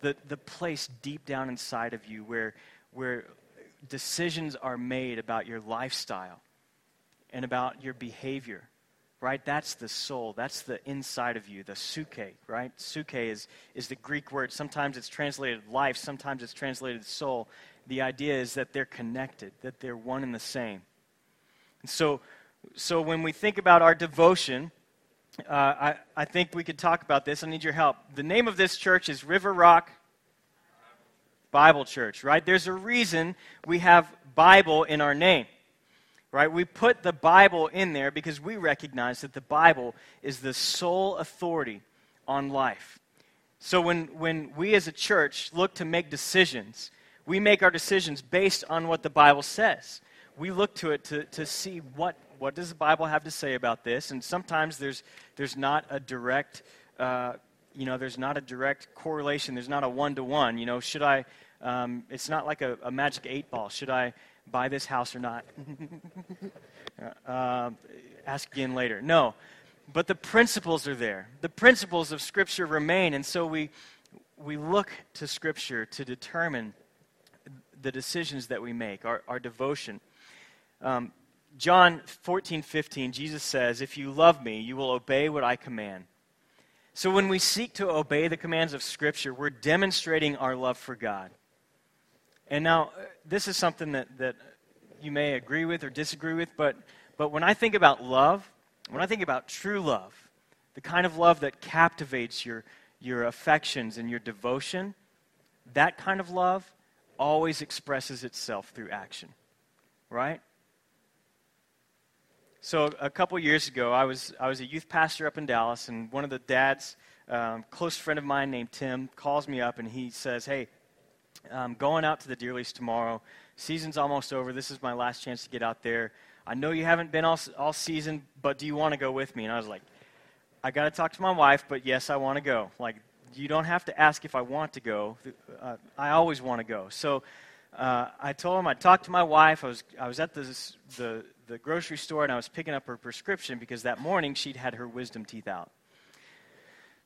the, 0.00 0.16
the 0.26 0.36
place 0.36 0.88
deep 1.02 1.24
down 1.24 1.48
inside 1.48 1.94
of 1.94 2.04
you 2.06 2.24
where, 2.24 2.54
where 2.90 3.26
decisions 3.88 4.56
are 4.56 4.76
made 4.76 5.20
about 5.20 5.46
your 5.46 5.60
lifestyle 5.60 6.40
and 7.30 7.44
about 7.44 7.84
your 7.84 7.94
behavior, 7.94 8.68
right? 9.22 9.42
That's 9.44 9.74
the 9.74 9.88
soul. 9.88 10.34
That's 10.36 10.62
the 10.62 10.80
inside 10.84 11.36
of 11.36 11.48
you, 11.48 11.62
the 11.62 11.74
psuche, 11.74 12.32
right? 12.48 12.76
Psuche 12.76 13.30
is, 13.30 13.46
is 13.74 13.86
the 13.86 13.94
Greek 13.94 14.32
word. 14.32 14.52
Sometimes 14.52 14.96
it's 14.96 15.08
translated 15.08 15.62
life, 15.70 15.96
sometimes 15.96 16.42
it's 16.42 16.52
translated 16.52 17.06
soul. 17.06 17.48
The 17.86 18.02
idea 18.02 18.34
is 18.34 18.54
that 18.54 18.72
they're 18.72 18.84
connected, 18.84 19.52
that 19.62 19.78
they're 19.78 19.96
one 19.96 20.24
and 20.24 20.34
the 20.34 20.40
same. 20.40 20.82
And 21.82 21.90
so, 21.90 22.20
so 22.74 23.00
when 23.00 23.22
we 23.22 23.30
think 23.30 23.58
about 23.58 23.80
our 23.80 23.94
devotion, 23.94 24.72
uh, 25.48 25.52
I, 25.52 25.94
I 26.16 26.24
think 26.24 26.54
we 26.54 26.64
could 26.64 26.78
talk 26.78 27.02
about 27.02 27.24
this. 27.24 27.44
I 27.44 27.48
need 27.48 27.62
your 27.64 27.72
help. 27.72 27.96
The 28.14 28.22
name 28.24 28.48
of 28.48 28.56
this 28.56 28.76
church 28.76 29.08
is 29.08 29.24
River 29.24 29.54
Rock 29.54 29.90
Bible 31.52 31.84
Church, 31.84 32.24
right? 32.24 32.44
There's 32.44 32.66
a 32.66 32.72
reason 32.72 33.36
we 33.66 33.78
have 33.78 34.12
Bible 34.34 34.82
in 34.82 35.00
our 35.00 35.14
name 35.14 35.46
right? 36.32 36.50
We 36.50 36.64
put 36.64 37.02
the 37.02 37.12
Bible 37.12 37.68
in 37.68 37.92
there 37.92 38.10
because 38.10 38.40
we 38.40 38.56
recognize 38.56 39.20
that 39.20 39.34
the 39.34 39.40
Bible 39.42 39.94
is 40.22 40.40
the 40.40 40.54
sole 40.54 41.16
authority 41.18 41.82
on 42.26 42.48
life. 42.48 42.98
So 43.58 43.80
when, 43.80 44.06
when 44.18 44.52
we 44.56 44.74
as 44.74 44.88
a 44.88 44.92
church 44.92 45.50
look 45.52 45.74
to 45.74 45.84
make 45.84 46.10
decisions, 46.10 46.90
we 47.26 47.38
make 47.38 47.62
our 47.62 47.70
decisions 47.70 48.22
based 48.22 48.64
on 48.68 48.88
what 48.88 49.02
the 49.02 49.10
Bible 49.10 49.42
says. 49.42 50.00
We 50.36 50.50
look 50.50 50.74
to 50.76 50.90
it 50.90 51.04
to, 51.04 51.24
to 51.24 51.46
see 51.46 51.78
what, 51.78 52.16
what 52.38 52.54
does 52.54 52.70
the 52.70 52.74
Bible 52.74 53.06
have 53.06 53.22
to 53.24 53.30
say 53.30 53.54
about 53.54 53.84
this, 53.84 54.10
and 54.10 54.24
sometimes 54.24 54.78
there's, 54.78 55.04
there's 55.36 55.56
not 55.56 55.84
a 55.90 56.00
direct, 56.00 56.62
uh, 56.98 57.34
you 57.74 57.86
know, 57.86 57.98
there's 57.98 58.18
not 58.18 58.36
a 58.36 58.40
direct 58.40 58.88
correlation. 58.94 59.54
There's 59.54 59.68
not 59.68 59.84
a 59.84 59.88
one-to-one. 59.88 60.58
You 60.58 60.66
know, 60.66 60.80
should 60.80 61.02
I, 61.02 61.24
um, 61.60 62.04
it's 62.10 62.28
not 62.28 62.46
like 62.46 62.62
a, 62.62 62.78
a 62.82 62.90
magic 62.90 63.26
eight 63.28 63.50
ball. 63.50 63.68
Should 63.68 63.90
I 63.90 64.12
buy 64.50 64.68
this 64.68 64.86
house 64.86 65.14
or 65.14 65.18
not. 65.18 65.44
uh, 67.26 67.70
ask 68.26 68.52
again 68.52 68.74
later. 68.74 69.00
No. 69.00 69.34
But 69.92 70.06
the 70.06 70.14
principles 70.14 70.86
are 70.86 70.94
there. 70.94 71.28
The 71.40 71.48
principles 71.48 72.12
of 72.12 72.22
Scripture 72.22 72.66
remain, 72.66 73.14
and 73.14 73.24
so 73.24 73.46
we, 73.46 73.70
we 74.36 74.56
look 74.56 74.90
to 75.14 75.26
Scripture 75.26 75.84
to 75.86 76.04
determine 76.04 76.74
the 77.80 77.92
decisions 77.92 78.46
that 78.46 78.62
we 78.62 78.72
make, 78.72 79.04
our, 79.04 79.22
our 79.26 79.38
devotion. 79.38 80.00
Um, 80.80 81.12
John 81.58 82.00
14, 82.06 82.62
15, 82.62 83.12
Jesus 83.12 83.42
says, 83.42 83.80
If 83.80 83.98
you 83.98 84.10
love 84.10 84.42
me, 84.42 84.60
you 84.60 84.76
will 84.76 84.90
obey 84.90 85.28
what 85.28 85.44
I 85.44 85.56
command. 85.56 86.04
So 86.94 87.10
when 87.10 87.28
we 87.28 87.38
seek 87.38 87.72
to 87.74 87.90
obey 87.90 88.28
the 88.28 88.36
commands 88.36 88.74
of 88.74 88.82
Scripture, 88.82 89.34
we're 89.34 89.50
demonstrating 89.50 90.36
our 90.36 90.54
love 90.54 90.78
for 90.78 90.94
God. 90.94 91.30
And 92.52 92.64
now, 92.64 92.90
uh, 92.94 93.04
this 93.24 93.48
is 93.48 93.56
something 93.56 93.92
that, 93.92 94.18
that 94.18 94.36
you 95.00 95.10
may 95.10 95.32
agree 95.32 95.64
with 95.64 95.84
or 95.84 95.88
disagree 95.88 96.34
with, 96.34 96.50
but, 96.54 96.76
but 97.16 97.30
when 97.32 97.42
I 97.42 97.54
think 97.54 97.74
about 97.74 98.04
love, 98.04 98.46
when 98.90 99.00
I 99.00 99.06
think 99.06 99.22
about 99.22 99.48
true 99.48 99.80
love, 99.80 100.28
the 100.74 100.82
kind 100.82 101.06
of 101.06 101.16
love 101.16 101.40
that 101.40 101.62
captivates 101.62 102.44
your, 102.44 102.62
your 103.00 103.24
affections 103.24 103.96
and 103.96 104.10
your 104.10 104.18
devotion, 104.18 104.94
that 105.72 105.96
kind 105.96 106.20
of 106.20 106.28
love 106.28 106.70
always 107.18 107.62
expresses 107.62 108.22
itself 108.22 108.68
through 108.74 108.90
action, 108.90 109.30
right? 110.10 110.42
So 112.60 112.90
a 113.00 113.08
couple 113.08 113.38
years 113.38 113.66
ago, 113.66 113.94
I 113.94 114.04
was, 114.04 114.34
I 114.38 114.48
was 114.48 114.60
a 114.60 114.66
youth 114.66 114.90
pastor 114.90 115.26
up 115.26 115.38
in 115.38 115.46
Dallas, 115.46 115.88
and 115.88 116.12
one 116.12 116.22
of 116.22 116.28
the 116.28 116.38
dads, 116.38 116.96
um, 117.28 117.64
close 117.70 117.96
friend 117.96 118.18
of 118.18 118.26
mine 118.26 118.50
named 118.50 118.72
Tim, 118.72 119.08
calls 119.16 119.48
me 119.48 119.62
up 119.62 119.78
and 119.78 119.88
he 119.88 120.10
says, 120.10 120.44
Hey, 120.44 120.68
I'm 121.50 121.74
going 121.74 122.04
out 122.04 122.20
to 122.20 122.28
the 122.28 122.36
Deer 122.36 122.54
Lease 122.54 122.72
tomorrow. 122.72 123.20
Season's 123.56 123.96
almost 123.96 124.32
over. 124.32 124.52
This 124.52 124.70
is 124.70 124.82
my 124.82 124.92
last 124.92 125.22
chance 125.22 125.44
to 125.44 125.50
get 125.50 125.62
out 125.62 125.82
there. 125.82 126.12
I 126.46 126.54
know 126.54 126.70
you 126.70 126.84
haven't 126.84 127.12
been 127.12 127.24
all, 127.24 127.38
all 127.56 127.72
season, 127.72 128.22
but 128.40 128.58
do 128.58 128.66
you 128.66 128.74
want 128.74 128.92
to 128.92 128.98
go 128.98 129.12
with 129.12 129.34
me? 129.36 129.44
And 129.44 129.52
I 129.52 129.56
was 129.56 129.68
like, 129.68 129.82
I 130.64 130.70
got 130.70 130.84
to 130.84 130.90
talk 130.90 131.12
to 131.12 131.22
my 131.22 131.30
wife, 131.30 131.64
but 131.68 131.86
yes, 131.86 132.10
I 132.10 132.16
want 132.16 132.36
to 132.36 132.40
go. 132.40 132.70
Like, 132.78 132.96
you 133.34 133.48
don't 133.48 133.64
have 133.64 133.84
to 133.86 134.00
ask 134.00 134.24
if 134.24 134.34
I 134.34 134.42
want 134.42 134.74
to 134.74 134.80
go. 134.80 135.16
Uh, 135.60 135.76
I 135.96 136.10
always 136.10 136.42
want 136.42 136.60
to 136.60 136.64
go. 136.64 136.86
So 136.90 137.22
uh, 137.76 138.08
I 138.20 138.32
told 138.32 138.58
him 138.58 138.66
I'd 138.66 138.80
talk 138.80 139.04
to 139.04 139.10
my 139.10 139.22
wife. 139.22 139.64
I 139.64 139.68
was, 139.68 139.84
I 139.98 140.08
was 140.08 140.20
at 140.20 140.34
the, 140.34 140.42
the, 140.96 141.24
the 141.46 141.58
grocery 141.58 141.96
store 141.96 142.24
and 142.24 142.32
I 142.32 142.36
was 142.36 142.48
picking 142.48 142.74
up 142.74 142.86
her 142.86 142.96
prescription 142.96 143.58
because 143.58 143.82
that 143.84 144.00
morning 144.00 144.34
she'd 144.34 144.56
had 144.56 144.74
her 144.74 144.86
wisdom 144.86 145.24
teeth 145.24 145.48
out. 145.48 145.70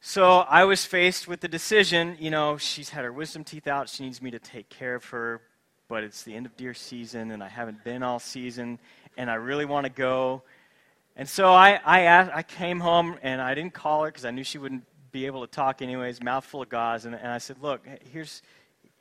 So 0.00 0.40
I 0.40 0.64
was 0.64 0.84
faced 0.84 1.26
with 1.26 1.40
the 1.40 1.48
decision 1.48 2.16
you 2.20 2.30
know, 2.30 2.56
she's 2.58 2.90
had 2.90 3.04
her 3.04 3.12
wisdom 3.12 3.44
teeth 3.44 3.66
out. 3.66 3.88
She 3.88 4.04
needs 4.04 4.22
me 4.22 4.30
to 4.30 4.38
take 4.38 4.68
care 4.68 4.94
of 4.94 5.04
her, 5.06 5.40
but 5.88 6.04
it's 6.04 6.22
the 6.22 6.34
end 6.34 6.46
of 6.46 6.56
deer 6.56 6.74
season, 6.74 7.30
and 7.30 7.42
I 7.42 7.48
haven't 7.48 7.82
been 7.84 8.02
all 8.02 8.18
season, 8.18 8.78
and 9.16 9.30
I 9.30 9.34
really 9.34 9.64
want 9.64 9.84
to 9.84 9.90
go. 9.90 10.42
And 11.16 11.28
so 11.28 11.52
I, 11.52 11.80
I, 11.84 12.00
asked, 12.02 12.30
I 12.34 12.42
came 12.42 12.80
home, 12.80 13.16
and 13.22 13.40
I 13.40 13.54
didn't 13.54 13.72
call 13.72 14.04
her 14.04 14.10
because 14.10 14.24
I 14.24 14.30
knew 14.30 14.44
she 14.44 14.58
wouldn't 14.58 14.84
be 15.12 15.26
able 15.26 15.40
to 15.46 15.50
talk 15.50 15.80
anyways, 15.80 16.22
mouthful 16.22 16.62
of 16.62 16.68
gauze. 16.68 17.06
And, 17.06 17.14
and 17.14 17.28
I 17.28 17.38
said, 17.38 17.56
Look, 17.62 17.86
here's, 18.12 18.42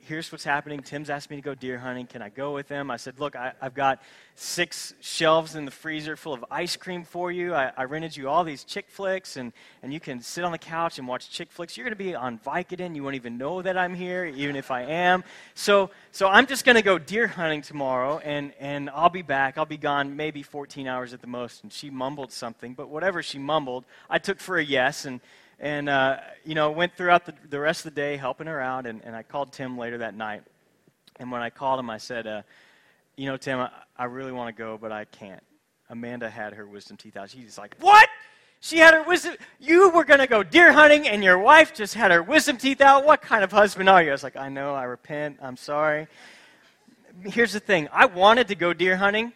here's 0.07 0.31
what's 0.31 0.43
happening. 0.43 0.81
Tim's 0.81 1.09
asked 1.09 1.29
me 1.29 1.35
to 1.35 1.41
go 1.41 1.55
deer 1.55 1.77
hunting. 1.77 2.05
Can 2.05 2.21
I 2.21 2.29
go 2.29 2.53
with 2.53 2.69
him? 2.69 2.91
I 2.91 2.97
said, 2.97 3.19
Look, 3.19 3.35
I, 3.35 3.53
have 3.61 3.73
got 3.73 4.01
six 4.35 4.93
shelves 4.99 5.55
in 5.55 5.65
the 5.65 5.71
freezer 5.71 6.15
full 6.15 6.33
of 6.33 6.45
ice 6.51 6.75
cream 6.75 7.03
for 7.03 7.31
you. 7.31 7.53
I, 7.53 7.71
I, 7.75 7.83
rented 7.85 8.15
you 8.15 8.29
all 8.29 8.43
these 8.43 8.63
chick 8.63 8.89
flicks, 8.89 9.37
and, 9.37 9.53
and 9.81 9.93
you 9.93 9.99
can 9.99 10.21
sit 10.21 10.43
on 10.43 10.51
the 10.51 10.57
couch 10.57 10.99
and 10.99 11.07
watch 11.07 11.29
chick 11.29 11.51
flicks. 11.51 11.75
You're 11.75 11.85
going 11.85 11.97
to 11.97 12.03
be 12.03 12.15
on 12.15 12.39
Vicodin. 12.39 12.95
You 12.95 13.03
won't 13.03 13.15
even 13.15 13.37
know 13.37 13.61
that 13.61 13.77
I'm 13.77 13.93
here, 13.93 14.25
even 14.25 14.55
if 14.55 14.71
I 14.71 14.83
am. 14.83 15.23
So, 15.53 15.89
so 16.11 16.27
I'm 16.27 16.45
just 16.45 16.65
going 16.65 16.75
to 16.75 16.81
go 16.81 16.97
deer 16.97 17.27
hunting 17.27 17.61
tomorrow, 17.61 18.19
and, 18.19 18.53
and 18.59 18.89
I'll 18.89 19.09
be 19.09 19.23
back. 19.23 19.57
I'll 19.57 19.65
be 19.65 19.77
gone 19.77 20.15
maybe 20.15 20.43
14 20.43 20.87
hours 20.87 21.13
at 21.13 21.21
the 21.21 21.27
most. 21.27 21.63
And 21.63 21.73
she 21.73 21.89
mumbled 21.89 22.31
something, 22.31 22.73
but 22.73 22.89
whatever 22.89 23.23
she 23.23 23.39
mumbled, 23.39 23.85
I 24.09 24.19
took 24.19 24.39
for 24.39 24.57
a 24.57 24.63
yes. 24.63 25.05
And 25.05 25.21
and 25.59 25.89
uh, 25.89 26.17
you 26.43 26.55
know 26.55 26.71
went 26.71 26.95
throughout 26.95 27.25
the, 27.25 27.33
the 27.49 27.59
rest 27.59 27.85
of 27.85 27.93
the 27.93 28.01
day 28.01 28.17
helping 28.17 28.47
her 28.47 28.59
out 28.59 28.85
and, 28.85 29.03
and 29.03 29.15
i 29.15 29.23
called 29.23 29.51
tim 29.51 29.77
later 29.77 29.99
that 29.99 30.15
night. 30.15 30.43
And 31.17 31.31
when 31.31 31.41
i 31.41 31.49
called 31.49 31.79
him 31.79 31.89
i 31.89 31.97
said 31.97 32.27
uh, 32.27 32.41
you 33.15 33.27
know 33.27 33.37
tim 33.37 33.59
I, 33.59 33.69
I 33.97 34.05
really 34.05 34.31
want 34.31 34.55
to 34.55 34.59
go 34.61 34.77
but 34.77 34.91
i 34.91 35.05
can't. 35.05 35.43
Amanda 35.89 36.29
had 36.29 36.53
her 36.53 36.65
wisdom 36.65 36.97
teeth 36.97 37.15
out. 37.15 37.29
She's 37.29 37.57
like 37.57 37.75
what? 37.79 38.09
She 38.59 38.77
had 38.77 38.93
her 38.93 39.03
wisdom 39.03 39.35
you 39.59 39.89
were 39.89 40.03
going 40.03 40.19
to 40.19 40.27
go 40.27 40.43
deer 40.43 40.73
hunting 40.73 41.07
and 41.07 41.23
your 41.23 41.37
wife 41.37 41.73
just 41.73 41.93
had 41.93 42.11
her 42.11 42.23
wisdom 42.23 42.57
teeth 42.57 42.81
out? 42.81 43.05
What 43.05 43.21
kind 43.21 43.43
of 43.43 43.51
husband 43.51 43.89
are 43.89 44.01
you? 44.01 44.09
I 44.09 44.11
was 44.11 44.23
like 44.23 44.35
i 44.35 44.49
know 44.49 44.73
i 44.73 44.83
repent 44.83 45.39
i'm 45.41 45.57
sorry. 45.57 46.07
Here's 47.23 47.53
the 47.53 47.59
thing 47.59 47.87
i 47.93 48.05
wanted 48.05 48.47
to 48.49 48.55
go 48.55 48.73
deer 48.73 48.97
hunting. 48.97 49.33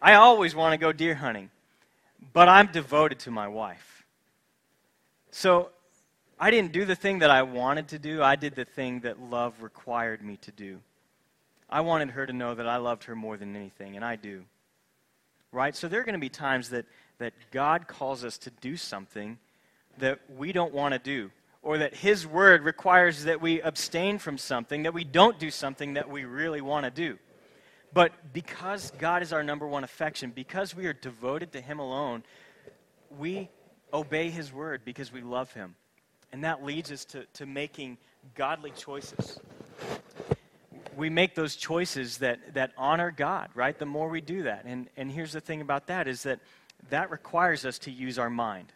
I 0.00 0.14
always 0.14 0.54
want 0.54 0.72
to 0.72 0.78
go 0.78 0.92
deer 0.92 1.14
hunting 1.14 1.50
but 2.32 2.48
i'm 2.48 2.66
devoted 2.68 3.18
to 3.20 3.30
my 3.30 3.48
wife 3.48 3.91
so 5.32 5.70
I 6.38 6.50
didn't 6.50 6.72
do 6.72 6.84
the 6.84 6.94
thing 6.94 7.20
that 7.20 7.30
I 7.30 7.42
wanted 7.42 7.88
to 7.88 7.98
do, 7.98 8.22
I 8.22 8.36
did 8.36 8.54
the 8.54 8.66
thing 8.66 9.00
that 9.00 9.20
love 9.20 9.62
required 9.62 10.22
me 10.22 10.36
to 10.42 10.52
do. 10.52 10.78
I 11.70 11.80
wanted 11.80 12.10
her 12.10 12.26
to 12.26 12.32
know 12.34 12.54
that 12.54 12.68
I 12.68 12.76
loved 12.76 13.04
her 13.04 13.16
more 13.16 13.38
than 13.38 13.56
anything, 13.56 13.96
and 13.96 14.04
I 14.04 14.16
do. 14.16 14.44
Right? 15.52 15.74
So 15.74 15.88
there 15.88 16.00
are 16.00 16.04
going 16.04 16.14
to 16.14 16.18
be 16.18 16.28
times 16.28 16.68
that, 16.70 16.84
that 17.18 17.32
God 17.50 17.88
calls 17.88 18.24
us 18.24 18.36
to 18.38 18.50
do 18.60 18.76
something 18.76 19.38
that 19.98 20.20
we 20.36 20.52
don't 20.52 20.74
want 20.74 20.92
to 20.92 20.98
do, 20.98 21.30
or 21.62 21.78
that 21.78 21.94
His 21.94 22.26
Word 22.26 22.62
requires 22.62 23.24
that 23.24 23.40
we 23.40 23.62
abstain 23.62 24.18
from 24.18 24.36
something, 24.36 24.82
that 24.82 24.92
we 24.92 25.04
don't 25.04 25.38
do 25.38 25.50
something 25.50 25.94
that 25.94 26.10
we 26.10 26.24
really 26.24 26.60
want 26.60 26.84
to 26.84 26.90
do. 26.90 27.18
But 27.94 28.12
because 28.34 28.90
God 28.98 29.22
is 29.22 29.32
our 29.32 29.42
number 29.42 29.66
one 29.66 29.84
affection, 29.84 30.30
because 30.30 30.74
we 30.74 30.86
are 30.86 30.92
devoted 30.92 31.52
to 31.52 31.60
Him 31.60 31.78
alone, 31.78 32.22
we 33.18 33.48
obey 33.92 34.30
his 34.30 34.52
word 34.52 34.82
because 34.84 35.12
we 35.12 35.20
love 35.20 35.52
him. 35.52 35.74
And 36.32 36.44
that 36.44 36.64
leads 36.64 36.90
us 36.90 37.04
to, 37.06 37.26
to 37.34 37.46
making 37.46 37.98
godly 38.34 38.70
choices. 38.70 39.38
We 40.96 41.10
make 41.10 41.34
those 41.34 41.56
choices 41.56 42.18
that, 42.18 42.54
that 42.54 42.72
honor 42.76 43.10
God, 43.10 43.50
right? 43.54 43.78
The 43.78 43.86
more 43.86 44.08
we 44.08 44.20
do 44.20 44.44
that. 44.44 44.64
And, 44.64 44.88
and 44.96 45.10
here's 45.10 45.32
the 45.32 45.40
thing 45.40 45.60
about 45.60 45.86
that 45.88 46.08
is 46.08 46.22
that 46.22 46.40
that 46.90 47.10
requires 47.10 47.64
us 47.64 47.78
to 47.80 47.90
use 47.90 48.18
our 48.18 48.30
mind. 48.30 48.72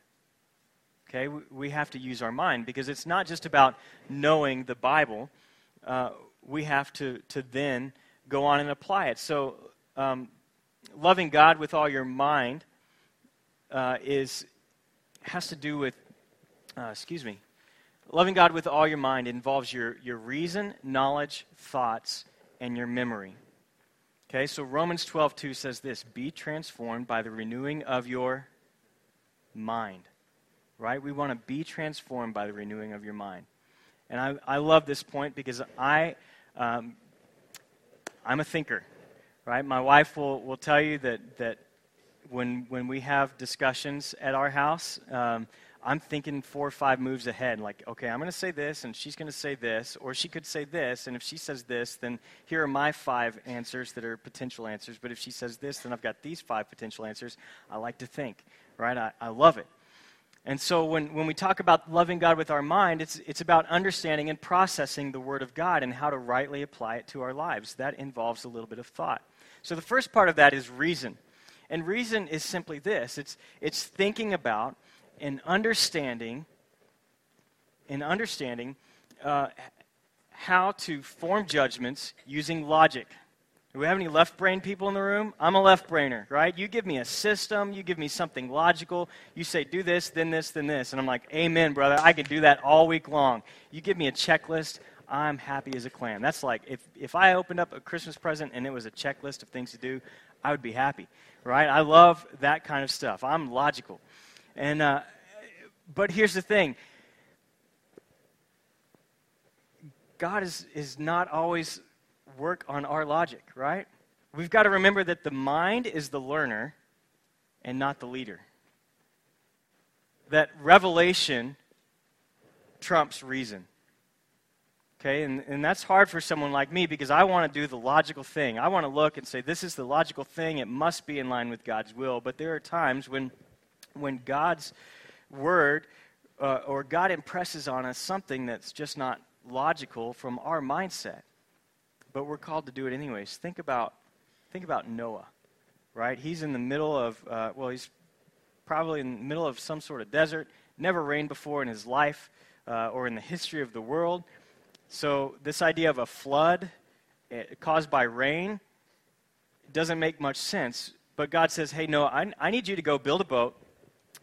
Okay, 1.09 1.29
we, 1.51 1.71
have 1.71 1.91
to 1.91 1.99
use 1.99 2.21
our 2.21 2.33
mind 2.33 2.67
because 2.67 2.89
it's 2.89 3.07
not 3.07 3.27
just 3.27 3.47
about 3.47 3.77
knowing 4.09 4.65
the 4.65 4.75
Bible. 4.75 5.31
Uh, 5.87 6.11
we 6.43 6.65
have 6.65 6.93
to, 6.95 7.21
to 7.29 7.43
then 7.53 7.93
go 8.29 8.45
on 8.45 8.59
and 8.59 8.71
apply 8.71 9.07
it. 9.07 9.19
So, 9.19 9.55
um, 9.97 10.29
loving 10.99 11.31
God 11.31 11.59
with 11.59 11.75
all 11.75 11.89
your 11.89 12.05
mind 12.05 12.65
uh, 13.71 13.99
is 14.05 14.45
has 15.29 15.49
to 15.49 15.57
do 15.57 15.79
with, 15.79 15.95
uh, 16.77 16.89
excuse 16.91 17.25
me, 17.25 17.39
loving 18.11 18.35
God 18.35 18.53
with 18.53 18.67
all 18.67 18.87
your 18.87 18.99
mind 18.99 19.29
involves 19.29 19.73
your, 19.73 19.97
your 20.03 20.17
reason, 20.17 20.75
knowledge, 20.83 21.47
thoughts, 21.57 22.25
and 22.61 22.77
your 22.77 22.87
memory. 22.87 23.35
Okay, 24.29 24.47
so 24.47 24.63
Romans 24.63 25.05
12, 25.05 25.37
2 25.37 25.55
says 25.55 25.81
this 25.81 26.03
Be 26.03 26.31
transformed 26.31 27.07
by 27.07 27.23
the 27.23 27.31
renewing 27.31 27.83
of 27.85 28.07
your 28.07 28.49
mind. 29.55 30.03
Right? 30.79 31.03
We 31.03 31.13
want 31.13 31.31
to 31.33 31.47
be 31.47 31.65
transformed 31.65 32.35
by 32.35 32.47
the 32.47 32.53
renewing 32.53 32.93
of 32.93 33.05
your 33.05 33.15
mind. 33.15 33.47
And 34.11 34.21
I, 34.21 34.35
I 34.47 34.57
love 34.59 34.85
this 34.85 35.03
point 35.03 35.35
because 35.35 35.63
I, 35.79 36.17
um, 36.57 36.97
I'm 38.25 38.41
a 38.41 38.45
thinker. 38.45 38.83
Right? 39.45 39.65
My 39.65 39.81
wife 39.81 40.17
will, 40.17 40.43
will 40.43 40.57
tell 40.57 40.81
you 40.81 40.99
that, 40.99 41.39
that 41.39 41.59
when, 42.31 42.67
when 42.69 42.89
we 42.89 43.01
have 43.01 43.37
discussions 43.39 44.15
at 44.21 44.35
our 44.35 44.51
house, 44.51 44.99
um, 45.11 45.47
I'm 45.83 46.01
thinking 46.01 46.43
four 46.43 46.67
or 46.67 46.73
five 46.73 46.99
moves 46.99 47.29
ahead. 47.29 47.61
Like, 47.61 47.85
okay, 47.87 48.09
I'm 48.09 48.19
going 48.19 48.31
to 48.31 48.37
say 48.37 48.51
this, 48.51 48.83
and 48.83 48.95
she's 48.95 49.15
going 49.15 49.27
to 49.27 49.33
say 49.37 49.55
this, 49.55 49.97
or 50.01 50.15
she 50.15 50.29
could 50.29 50.45
say 50.45 50.65
this, 50.65 51.07
and 51.07 51.15
if 51.15 51.23
she 51.23 51.37
says 51.37 51.63
this, 51.63 51.97
then 51.97 52.19
here 52.47 52.65
are 52.65 52.69
my 52.69 52.91
five 52.91 53.39
answers 53.47 53.93
that 53.93 54.05
are 54.05 54.17
potential 54.17 54.67
answers. 54.67 54.99
But 55.01 55.13
if 55.13 55.19
she 55.19 55.31
says 55.31 55.59
this, 55.59 55.79
then 55.79 55.93
I've 55.93 56.03
got 56.03 56.23
these 56.23 56.41
five 56.41 56.69
potential 56.69 57.07
answers. 57.07 57.37
I 57.71 57.77
like 57.77 57.99
to 57.99 58.07
think, 58.07 58.45
right? 58.79 58.99
I, 58.99 59.13
I 59.21 59.29
love 59.29 59.59
it. 59.59 59.67
And 60.45 60.61
so 60.61 60.85
when, 60.85 61.13
when 61.13 61.27
we 61.27 61.35
talk 61.35 61.59
about 61.59 61.93
loving 61.93 62.21
God 62.21 62.37
with 62.37 62.51
our 62.51 62.63
mind, 62.63 63.03
it's, 63.03 63.21
it's 63.27 63.41
about 63.41 63.67
understanding 63.67 64.31
and 64.31 64.41
processing 64.41 65.13
the 65.13 65.21
Word 65.21 65.43
of 65.43 65.55
God 65.55 65.83
and 65.83 65.93
how 65.93 66.11
to 66.11 66.17
rightly 66.17 66.63
apply 66.63 66.97
it 66.97 67.09
to 67.09 67.23
our 67.23 67.35
lives. 67.35 67.75
That 67.75 67.95
involves 67.95 68.45
a 68.45 68.49
little 68.49 68.69
bit 68.69 68.79
of 68.79 68.87
thought. 68.87 69.23
So 69.63 69.75
the 69.75 69.83
first 69.83 70.13
part 70.13 70.29
of 70.29 70.37
that 70.37 70.55
is 70.55 70.71
reason. 70.71 71.19
And 71.71 71.87
reason 71.87 72.29
is 72.29 72.45
simply 72.45 72.79
this 72.79 73.19
it's, 73.19 73.37
it's 73.61 73.85
thinking 73.85 74.33
about 74.33 74.77
and 75.21 75.41
understanding 75.47 76.47
and 77.89 78.03
understanding 78.03 78.77
uh, 79.25 79.49
how 80.31 80.73
to 80.73 81.03
form 81.03 81.47
judgments 81.47 82.15
using 82.27 82.67
logic. 82.67 83.07
Do 83.73 83.81
we 83.81 83.87
have 83.87 83.97
any 83.97 84.09
left 84.09 84.39
brain 84.39 84.63
people 84.63 84.89
in 84.89 84.95
the 84.95 85.03
room? 85.03 85.35
I'm 85.39 85.55
a 85.55 85.61
left 85.61 85.89
brainer, 85.89 86.25
right? 86.31 86.57
You 86.57 86.67
give 86.67 86.87
me 86.87 86.99
a 86.99 87.05
system, 87.05 87.73
you 87.73 87.83
give 87.83 87.99
me 87.99 88.09
something 88.09 88.51
logical, 88.51 89.11
you 89.35 89.45
say, 89.45 89.65
do 89.65 89.83
this, 89.83 90.09
then 90.09 90.31
this, 90.31 90.51
then 90.51 90.67
this. 90.67 90.93
And 90.93 91.01
I'm 91.01 91.07
like, 91.07 91.29
Amen, 91.35 91.75
brother. 91.75 91.99
I 92.01 92.15
can 92.15 92.25
do 92.25 92.41
that 92.41 92.65
all 92.65 92.87
week 92.87 93.09
long. 93.09 93.43
You 93.71 93.83
give 93.83 93.99
me 93.99 94.09
a 94.09 94.13
checklist, 94.13 94.79
I'm 95.09 95.39
happy 95.39 95.77
as 95.77 95.85
a 95.85 95.91
clam. 95.91 96.23
That's 96.23 96.43
like 96.43 96.63
if, 96.67 96.81
if 96.99 97.15
I 97.15 97.35
opened 97.35 97.61
up 97.61 97.73
a 97.73 97.81
Christmas 97.81 98.17
present 98.17 98.53
and 98.55 98.67
it 98.67 98.71
was 98.71 98.87
a 98.87 98.91
checklist 98.91 99.43
of 99.43 99.49
things 99.49 99.73
to 99.73 99.79
do, 99.79 100.01
I 100.43 100.51
would 100.51 100.63
be 100.63 100.73
happy, 100.73 101.07
right? 101.47 101.69
I 101.69 101.81
love 101.81 102.27
that 102.41 102.65
kind 102.65 102.83
of 102.83 102.91
stuff. 102.91 103.25
I'm 103.25 103.51
logical. 103.51 104.01
And, 104.57 104.83
uh, 104.83 105.01
but 105.95 106.11
here's 106.11 106.35
the 106.35 106.43
thing 106.43 106.77
God 110.19 110.43
is, 110.43 110.67
is 110.75 110.99
not 110.99 111.31
always 111.31 111.81
work 112.37 112.65
on 112.69 112.85
our 112.85 113.05
logic, 113.05 113.45
right? 113.55 113.87
We've 114.35 114.51
got 114.51 114.65
to 114.65 114.71
remember 114.71 115.05
that 115.05 115.25
the 115.25 115.31
mind 115.31 115.87
is 115.87 116.09
the 116.09 116.21
learner 116.21 116.75
and 117.63 117.79
not 117.79 118.01
the 118.01 118.07
leader. 118.07 118.41
That 120.31 120.51
revelation 120.61 121.57
trumps 122.81 123.23
reason. 123.23 123.67
Okay, 125.01 125.25
and, 125.25 125.45
and 125.47 125.63
that's 125.63 125.83
hard 125.83 126.09
for 126.09 126.23
someone 126.23 126.53
like 126.53 126.73
me 126.73 126.87
because 126.87 127.11
I 127.11 127.25
want 127.25 127.53
to 127.53 127.61
do 127.61 127.67
the 127.67 127.77
logical 127.77 128.23
thing. 128.23 128.59
I 128.59 128.69
want 128.69 128.85
to 128.85 128.89
look 128.89 129.19
and 129.19 129.27
say, 129.27 129.43
this 129.43 129.63
is 129.63 129.75
the 129.75 129.85
logical 129.85 130.25
thing. 130.25 130.59
It 130.59 130.69
must 130.69 131.07
be 131.07 131.19
in 131.19 131.29
line 131.29 131.51
with 131.51 131.65
God's 131.65 131.95
will. 131.95 132.21
But 132.23 132.39
there 132.39 132.55
are 132.55 132.61
times 132.61 133.07
when, 133.07 133.31
when 133.93 134.21
God's 134.25 134.73
word 135.31 135.87
uh, 136.41 136.61
or 136.67 136.83
God 136.83 137.11
impresses 137.11 137.69
on 137.69 137.85
us 137.85 137.99
something 137.99 138.47
that's 138.47 138.73
just 138.73 138.97
not 138.97 139.21
logical 139.49 140.15
from 140.15 140.39
our 140.43 140.63
mindset. 140.63 141.23
But 142.15 142.25
we're 142.25 142.39
called 142.39 142.65
to 142.67 142.73
do 142.73 142.87
it 142.87 142.95
anyways. 142.95 143.37
Think 143.37 143.59
about, 143.59 143.93
think 144.51 144.65
about 144.65 144.89
Noah, 144.89 145.27
right? 145.95 146.19
He's 146.19 146.43
in 146.43 146.55
the 146.55 146.59
middle 146.59 146.97
of, 146.97 147.23
uh, 147.31 147.51
well, 147.55 147.69
he's 147.69 147.91
probably 148.65 149.01
in 149.01 149.17
the 149.17 149.23
middle 149.23 149.47
of 149.47 149.61
some 149.61 149.83
sort 149.83 150.01
of 150.01 150.11
desert, 150.11 150.49
never 150.79 151.03
rained 151.03 151.29
before 151.29 151.61
in 151.61 151.69
his 151.69 151.87
life 151.87 152.31
uh, 152.67 152.89
or 152.89 153.07
in 153.07 153.15
the 153.15 153.21
history 153.21 153.61
of 153.61 153.75
the 153.75 153.81
world. 153.81 154.25
So, 154.89 155.35
this 155.43 155.63
idea 155.63 155.91
of 155.91 155.99
a 155.99 156.07
flood 156.07 156.71
eh, 157.31 157.45
caused 157.59 157.91
by 157.91 158.05
rain 158.05 158.61
doesn't 159.73 159.99
make 159.99 160.21
much 160.21 160.37
sense. 160.37 160.93
But 161.17 161.31
God 161.31 161.51
says, 161.51 161.73
hey, 161.73 161.87
no, 161.87 162.05
I, 162.05 162.33
I 162.39 162.51
need 162.51 162.69
you 162.69 162.77
to 162.77 162.83
go 162.83 162.99
build 162.99 163.21
a 163.21 163.25
boat 163.25 163.57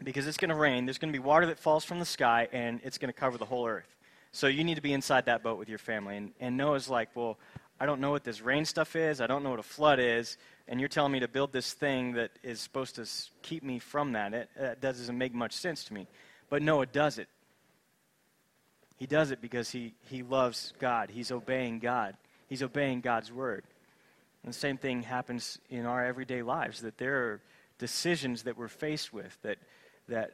because 0.04 0.26
it's 0.26 0.38
going 0.38 0.50
to 0.50 0.56
rain. 0.56 0.86
There's 0.86 0.98
going 0.98 1.12
to 1.12 1.18
be 1.18 1.24
water 1.24 1.48
that 1.48 1.60
falls 1.60 1.84
from 1.84 2.00
the 2.00 2.06
sky, 2.06 2.48
and 2.54 2.80
it's 2.84 2.98
going 2.98 3.12
to 3.12 3.20
cover 3.20 3.38
the 3.38 3.46
whole 3.46 3.68
earth. 3.68 3.94
So, 4.32 4.48
you 4.48 4.64
need 4.64 4.76
to 4.76 4.82
be 4.82 4.94
inside 4.94 5.26
that 5.26 5.44
boat 5.44 5.60
with 5.60 5.68
your 5.68 5.80
family. 5.80 6.16
And, 6.16 6.32
and 6.40 6.56
Noah's 6.56 6.88
like, 6.88 7.10
well, 7.14 7.38
I 7.80 7.86
don't 7.86 8.00
know 8.00 8.12
what 8.12 8.24
this 8.24 8.42
rain 8.42 8.64
stuff 8.64 8.96
is. 8.96 9.20
I 9.20 9.28
don't 9.28 9.44
know 9.44 9.50
what 9.50 9.60
a 9.60 9.64
flood 9.64 10.00
is. 10.00 10.38
And 10.70 10.80
you're 10.80 10.90
telling 10.90 11.12
me 11.12 11.20
to 11.20 11.28
build 11.28 11.52
this 11.52 11.74
thing 11.74 12.14
that 12.14 12.32
is 12.42 12.62
supposed 12.62 12.96
to 12.96 13.06
keep 13.42 13.64
me 13.64 13.80
from 13.80 14.14
that. 14.14 14.34
It, 14.34 14.50
that 14.56 14.80
doesn't 14.80 15.18
make 15.18 15.34
much 15.34 15.54
sense 15.54 15.84
to 15.86 15.94
me. 15.94 16.08
But 16.50 16.62
Noah 16.62 16.86
does 16.86 17.18
it. 17.18 17.28
He 18.98 19.06
does 19.06 19.32
it 19.32 19.42
because 19.42 19.72
he, 19.72 19.94
he 20.10 20.24
loves 20.24 20.74
God. 20.80 21.10
He's 21.10 21.32
obeying 21.32 21.80
God. 21.80 22.16
He's 22.48 22.64
obeying 22.64 23.02
God's 23.02 23.32
word. 23.32 23.64
And 24.44 24.54
the 24.54 24.58
same 24.58 24.78
thing 24.78 25.04
happens 25.04 25.58
in 25.70 25.86
our 25.86 26.06
everyday 26.06 26.42
lives 26.42 26.82
that 26.82 26.98
there 26.98 27.16
are 27.16 27.42
decisions 27.80 28.44
that 28.44 28.58
we're 28.58 28.68
faced 28.68 29.14
with 29.14 29.38
that, 29.42 29.58
that 30.10 30.32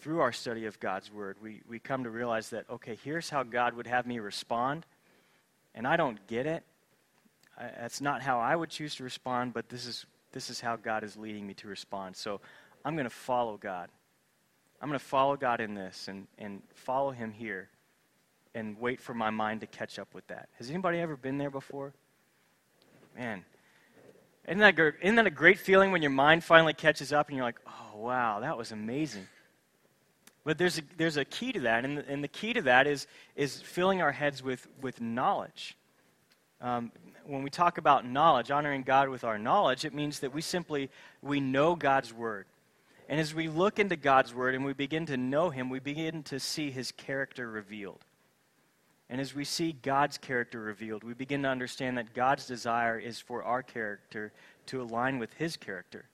through 0.00 0.20
our 0.20 0.32
study 0.32 0.66
of 0.66 0.78
God's 0.80 1.12
word, 1.12 1.36
we, 1.40 1.62
we 1.68 1.78
come 1.78 2.04
to 2.04 2.10
realize 2.10 2.50
that, 2.50 2.68
okay, 2.68 2.98
here's 3.04 3.30
how 3.30 3.44
God 3.44 3.74
would 3.74 3.86
have 3.86 4.04
me 4.04 4.18
respond, 4.18 4.84
and 5.74 5.86
I 5.86 5.96
don't 5.96 6.26
get 6.26 6.46
it. 6.46 6.64
I, 7.56 7.70
that's 7.80 8.00
not 8.00 8.20
how 8.20 8.40
I 8.40 8.54
would 8.54 8.68
choose 8.68 8.96
to 8.96 9.04
respond, 9.04 9.54
but 9.54 9.68
this 9.68 9.86
is, 9.86 10.04
this 10.32 10.50
is 10.50 10.60
how 10.60 10.76
God 10.76 11.04
is 11.04 11.16
leading 11.16 11.46
me 11.46 11.54
to 11.54 11.68
respond. 11.68 12.16
So 12.16 12.40
I'm 12.84 12.94
going 12.94 13.04
to 13.04 13.10
follow 13.10 13.56
God. 13.56 13.88
I'm 14.80 14.88
going 14.88 14.98
to 14.98 15.04
follow 15.04 15.36
God 15.36 15.60
in 15.60 15.74
this 15.74 16.08
and, 16.08 16.26
and 16.36 16.62
follow 16.74 17.12
Him 17.12 17.30
here 17.30 17.68
and 18.54 18.78
wait 18.78 19.00
for 19.00 19.14
my 19.14 19.30
mind 19.30 19.60
to 19.60 19.66
catch 19.66 19.98
up 19.98 20.12
with 20.14 20.26
that. 20.28 20.48
Has 20.58 20.70
anybody 20.70 20.98
ever 20.98 21.16
been 21.16 21.38
there 21.38 21.50
before? 21.50 21.92
Man, 23.16 23.44
isn't 24.48 24.58
that, 24.58 24.78
isn't 25.02 25.16
that 25.16 25.26
a 25.26 25.30
great 25.30 25.58
feeling 25.58 25.92
when 25.92 26.02
your 26.02 26.10
mind 26.10 26.44
finally 26.44 26.74
catches 26.74 27.12
up 27.12 27.28
and 27.28 27.36
you're 27.36 27.44
like, 27.44 27.60
oh, 27.66 27.98
wow, 27.98 28.40
that 28.40 28.56
was 28.56 28.72
amazing? 28.72 29.26
But 30.44 30.58
there's 30.58 30.78
a, 30.78 30.82
there's 30.96 31.16
a 31.16 31.24
key 31.24 31.52
to 31.52 31.60
that, 31.60 31.84
and 31.84 31.98
the, 31.98 32.08
and 32.08 32.24
the 32.24 32.28
key 32.28 32.52
to 32.54 32.62
that 32.62 32.86
is, 32.86 33.06
is 33.36 33.60
filling 33.60 34.02
our 34.02 34.10
heads 34.10 34.42
with, 34.42 34.66
with 34.80 35.00
knowledge. 35.00 35.76
Um, 36.60 36.90
when 37.24 37.42
we 37.44 37.50
talk 37.50 37.78
about 37.78 38.06
knowledge, 38.06 38.50
honoring 38.50 38.82
God 38.82 39.08
with 39.08 39.22
our 39.22 39.38
knowledge, 39.38 39.84
it 39.84 39.94
means 39.94 40.20
that 40.20 40.32
we 40.32 40.40
simply 40.40 40.90
we 41.20 41.38
know 41.38 41.76
God's 41.76 42.12
word. 42.12 42.46
And 43.08 43.20
as 43.20 43.34
we 43.34 43.48
look 43.48 43.78
into 43.78 43.94
God's 43.94 44.34
word 44.34 44.54
and 44.54 44.64
we 44.64 44.72
begin 44.72 45.06
to 45.06 45.16
know 45.16 45.50
him, 45.50 45.68
we 45.68 45.80
begin 45.80 46.22
to 46.24 46.40
see 46.40 46.70
his 46.70 46.92
character 46.92 47.48
revealed. 47.48 48.04
And 49.12 49.20
as 49.20 49.34
we 49.34 49.44
see 49.44 49.72
God's 49.72 50.16
character 50.16 50.58
revealed, 50.58 51.04
we 51.04 51.12
begin 51.12 51.42
to 51.42 51.48
understand 51.50 51.98
that 51.98 52.14
God's 52.14 52.46
desire 52.46 52.98
is 52.98 53.20
for 53.20 53.42
our 53.42 53.62
character 53.62 54.32
to 54.64 54.80
align 54.80 55.18
with 55.18 55.34
His 55.34 55.54
character. 55.54 56.06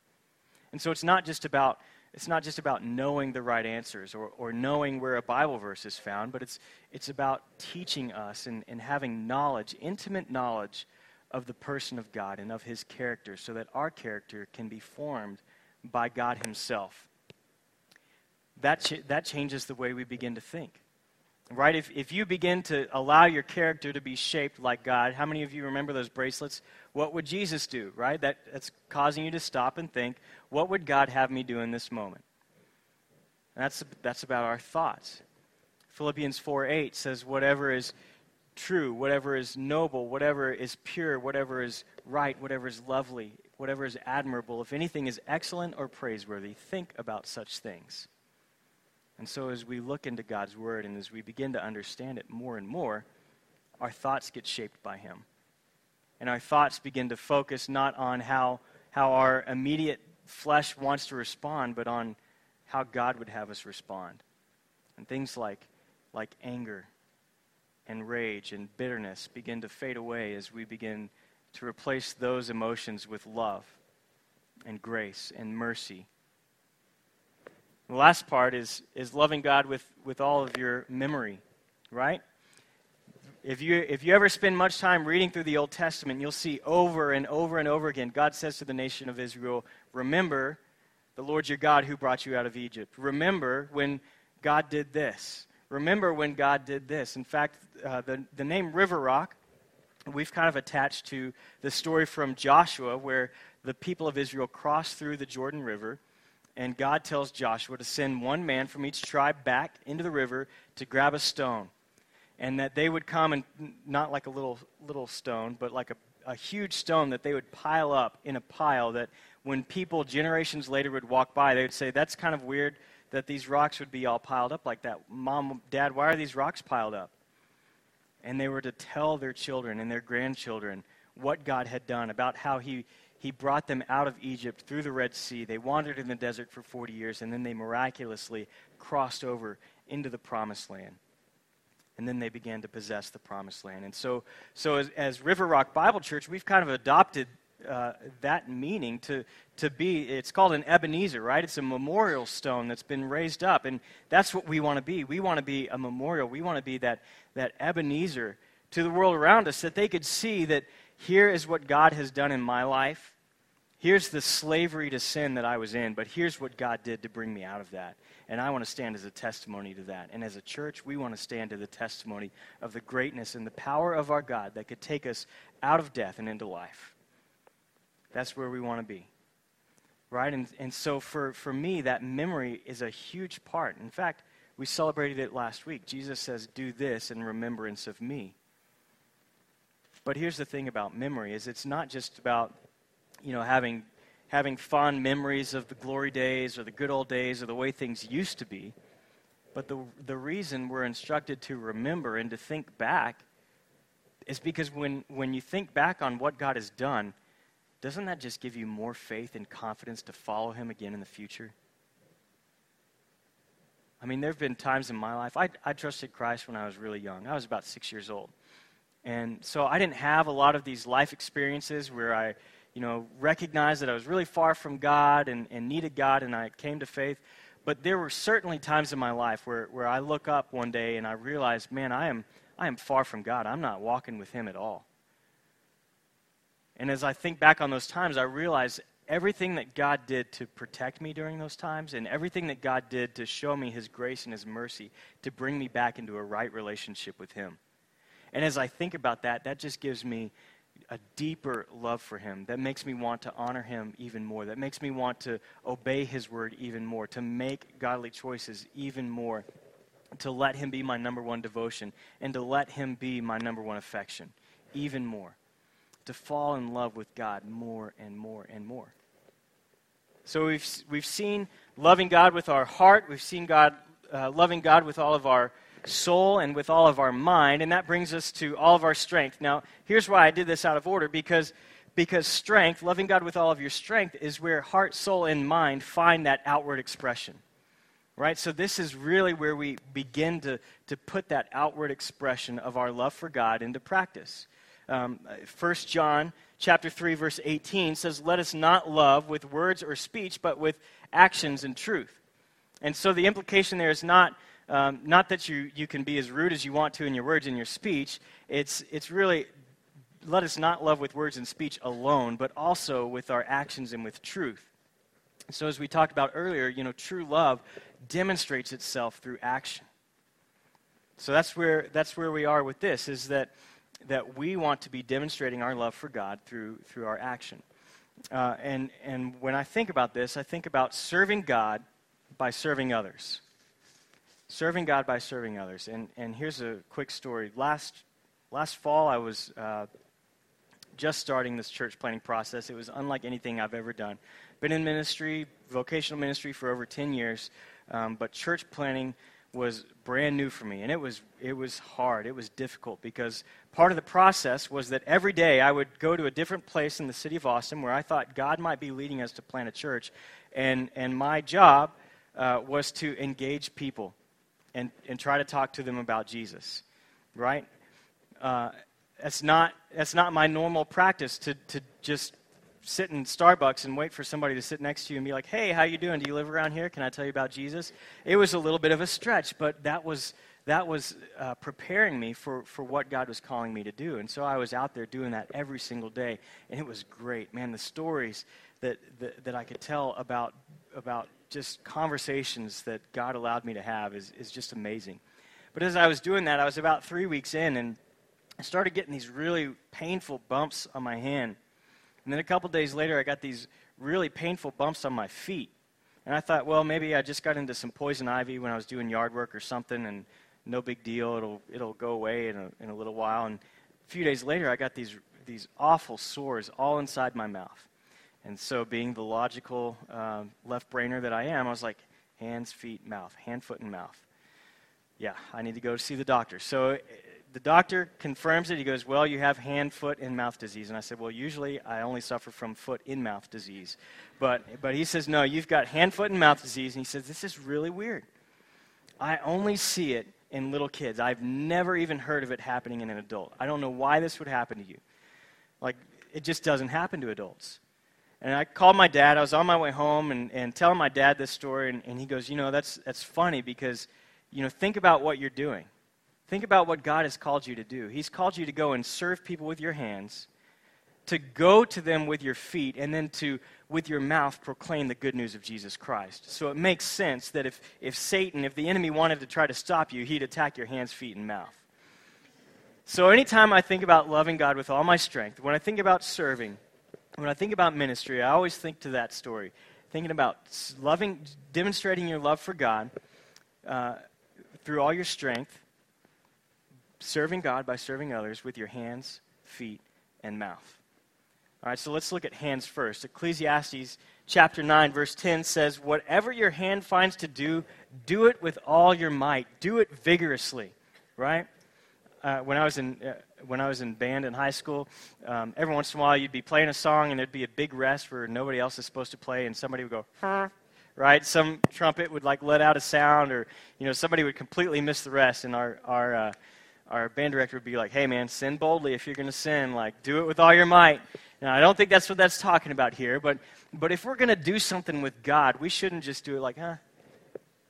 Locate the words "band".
504.14-504.44, 517.31-517.53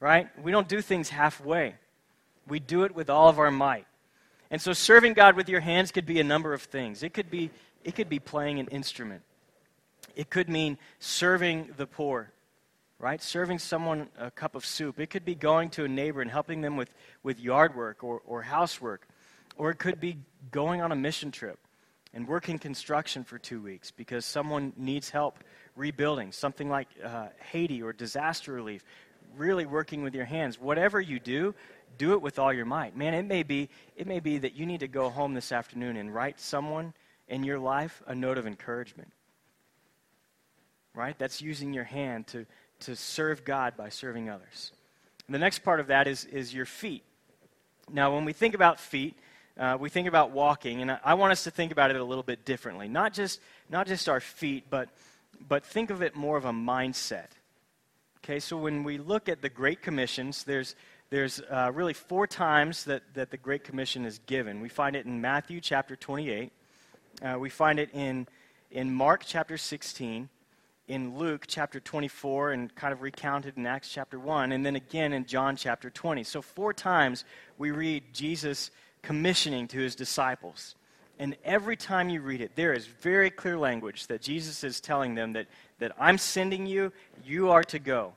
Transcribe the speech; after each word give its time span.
Right? 0.00 0.28
We 0.42 0.52
don't 0.52 0.68
do 0.68 0.80
things 0.80 1.08
halfway. 1.08 1.74
We 2.46 2.60
do 2.60 2.84
it 2.84 2.94
with 2.94 3.10
all 3.10 3.28
of 3.28 3.38
our 3.40 3.50
might. 3.50 3.86
And 4.50 4.60
so 4.60 4.72
serving 4.72 5.12
God 5.12 5.36
with 5.36 5.48
your 5.48 5.60
hands 5.60 5.92
could 5.92 6.06
be 6.06 6.20
a 6.20 6.24
number 6.24 6.54
of 6.54 6.62
things. 6.62 7.02
It 7.02 7.12
could 7.12 7.30
be, 7.30 7.50
it 7.84 7.94
could 7.94 8.08
be 8.08 8.18
playing 8.18 8.58
an 8.60 8.66
instrument. 8.68 9.22
It 10.16 10.30
could 10.30 10.48
mean 10.48 10.78
serving 10.98 11.74
the 11.76 11.86
poor, 11.86 12.32
right? 12.98 13.22
Serving 13.22 13.58
someone 13.58 14.08
a 14.18 14.30
cup 14.30 14.54
of 14.54 14.64
soup. 14.64 14.98
It 14.98 15.10
could 15.10 15.24
be 15.24 15.34
going 15.34 15.70
to 15.70 15.84
a 15.84 15.88
neighbor 15.88 16.20
and 16.22 16.30
helping 16.30 16.60
them 16.60 16.76
with, 16.76 16.92
with 17.22 17.38
yard 17.38 17.76
work 17.76 18.02
or, 18.02 18.22
or 18.26 18.42
housework. 18.42 19.06
Or 19.56 19.70
it 19.70 19.78
could 19.78 20.00
be 20.00 20.18
going 20.50 20.80
on 20.80 20.92
a 20.92 20.96
mission 20.96 21.30
trip 21.30 21.58
and 22.14 22.26
working 22.26 22.58
construction 22.58 23.22
for 23.22 23.38
two 23.38 23.60
weeks 23.60 23.90
because 23.90 24.24
someone 24.24 24.72
needs 24.76 25.10
help 25.10 25.38
rebuilding, 25.76 26.32
something 26.32 26.68
like 26.68 26.88
uh, 27.04 27.28
Haiti 27.50 27.82
or 27.82 27.92
disaster 27.92 28.52
relief. 28.52 28.82
Really 29.36 29.66
working 29.66 30.02
with 30.02 30.14
your 30.14 30.24
hands. 30.24 30.58
Whatever 30.58 31.00
you 31.00 31.20
do, 31.20 31.54
do 31.98 32.12
it 32.12 32.22
with 32.22 32.38
all 32.38 32.52
your 32.52 32.64
might. 32.64 32.96
Man, 32.96 33.12
it 33.12 33.26
may 33.26 33.42
be, 33.42 33.68
it 33.96 34.06
may 34.06 34.20
be 34.20 34.38
that 34.38 34.54
you 34.54 34.64
need 34.64 34.80
to 34.80 34.88
go 34.88 35.10
home 35.10 35.34
this 35.34 35.52
afternoon 35.52 35.96
and 35.96 36.14
write 36.14 36.40
someone 36.40 36.94
in 37.28 37.44
your 37.44 37.58
life 37.58 38.02
a 38.06 38.14
note 38.14 38.38
of 38.38 38.46
encouragement. 38.46 39.12
Right? 40.94 41.18
That's 41.18 41.42
using 41.42 41.74
your 41.74 41.84
hand 41.84 42.28
to, 42.28 42.46
to 42.80 42.96
serve 42.96 43.44
God 43.44 43.76
by 43.76 43.88
serving 43.88 44.30
others. 44.30 44.72
And 45.26 45.34
the 45.34 45.38
next 45.38 45.60
part 45.60 45.80
of 45.80 45.88
that 45.88 46.06
is, 46.06 46.24
is 46.24 46.54
your 46.54 46.66
feet. 46.66 47.04
Now, 47.92 48.14
when 48.14 48.24
we 48.24 48.32
think 48.32 48.54
about 48.54 48.80
feet, 48.80 49.16
uh, 49.58 49.76
we 49.78 49.88
think 49.90 50.08
about 50.08 50.30
walking, 50.30 50.82
and 50.82 50.92
I, 50.92 50.98
I 51.04 51.14
want 51.14 51.32
us 51.32 51.44
to 51.44 51.50
think 51.50 51.72
about 51.72 51.90
it 51.90 51.96
a 51.96 52.04
little 52.04 52.22
bit 52.22 52.44
differently. 52.44 52.88
Not 52.88 53.12
just, 53.12 53.40
not 53.68 53.86
just 53.86 54.08
our 54.08 54.20
feet, 54.20 54.64
but, 54.70 54.88
but 55.46 55.64
think 55.64 55.90
of 55.90 56.00
it 56.02 56.14
more 56.14 56.36
of 56.36 56.44
a 56.44 56.52
mindset. 56.52 57.26
Okay, 58.24 58.40
so 58.40 58.56
when 58.56 58.84
we 58.84 58.98
look 58.98 59.28
at 59.28 59.42
the 59.42 59.48
Great 59.48 59.82
Commissions, 59.82 60.44
there's, 60.44 60.74
there's 61.10 61.40
uh, 61.50 61.70
really 61.74 61.94
four 61.94 62.26
times 62.26 62.84
that, 62.84 63.02
that 63.14 63.30
the 63.30 63.36
Great 63.36 63.64
Commission 63.64 64.04
is 64.04 64.18
given. 64.26 64.60
We 64.60 64.68
find 64.68 64.94
it 64.94 65.06
in 65.06 65.20
Matthew 65.20 65.60
chapter 65.60 65.96
28, 65.96 66.52
uh, 67.22 67.38
we 67.38 67.50
find 67.50 67.78
it 67.78 67.90
in, 67.92 68.28
in 68.70 68.92
Mark 68.92 69.24
chapter 69.26 69.56
16, 69.56 70.28
in 70.86 71.18
Luke 71.18 71.44
chapter 71.46 71.80
24 71.80 72.52
and 72.52 72.74
kind 72.74 72.92
of 72.92 73.02
recounted 73.02 73.56
in 73.56 73.66
Acts 73.66 73.90
chapter 73.90 74.18
1, 74.18 74.52
and 74.52 74.64
then 74.64 74.76
again 74.76 75.12
in 75.12 75.26
John 75.26 75.56
chapter 75.56 75.90
20. 75.90 76.24
So, 76.24 76.40
four 76.40 76.72
times 76.72 77.24
we 77.58 77.70
read 77.70 78.04
Jesus 78.12 78.70
commissioning 79.02 79.68
to 79.68 79.78
his 79.78 79.94
disciples. 79.94 80.74
And 81.18 81.36
every 81.44 81.76
time 81.76 82.08
you 82.08 82.20
read 82.20 82.40
it, 82.40 82.52
there 82.54 82.72
is 82.72 82.86
very 82.86 83.30
clear 83.30 83.58
language 83.58 84.06
that 84.06 84.22
Jesus 84.22 84.62
is 84.62 84.80
telling 84.80 85.14
them 85.14 85.32
that, 85.32 85.46
that 85.78 85.92
I'm 85.98 86.16
sending 86.16 86.66
you, 86.66 86.92
you 87.24 87.50
are 87.50 87.64
to 87.64 87.78
go. 87.78 88.14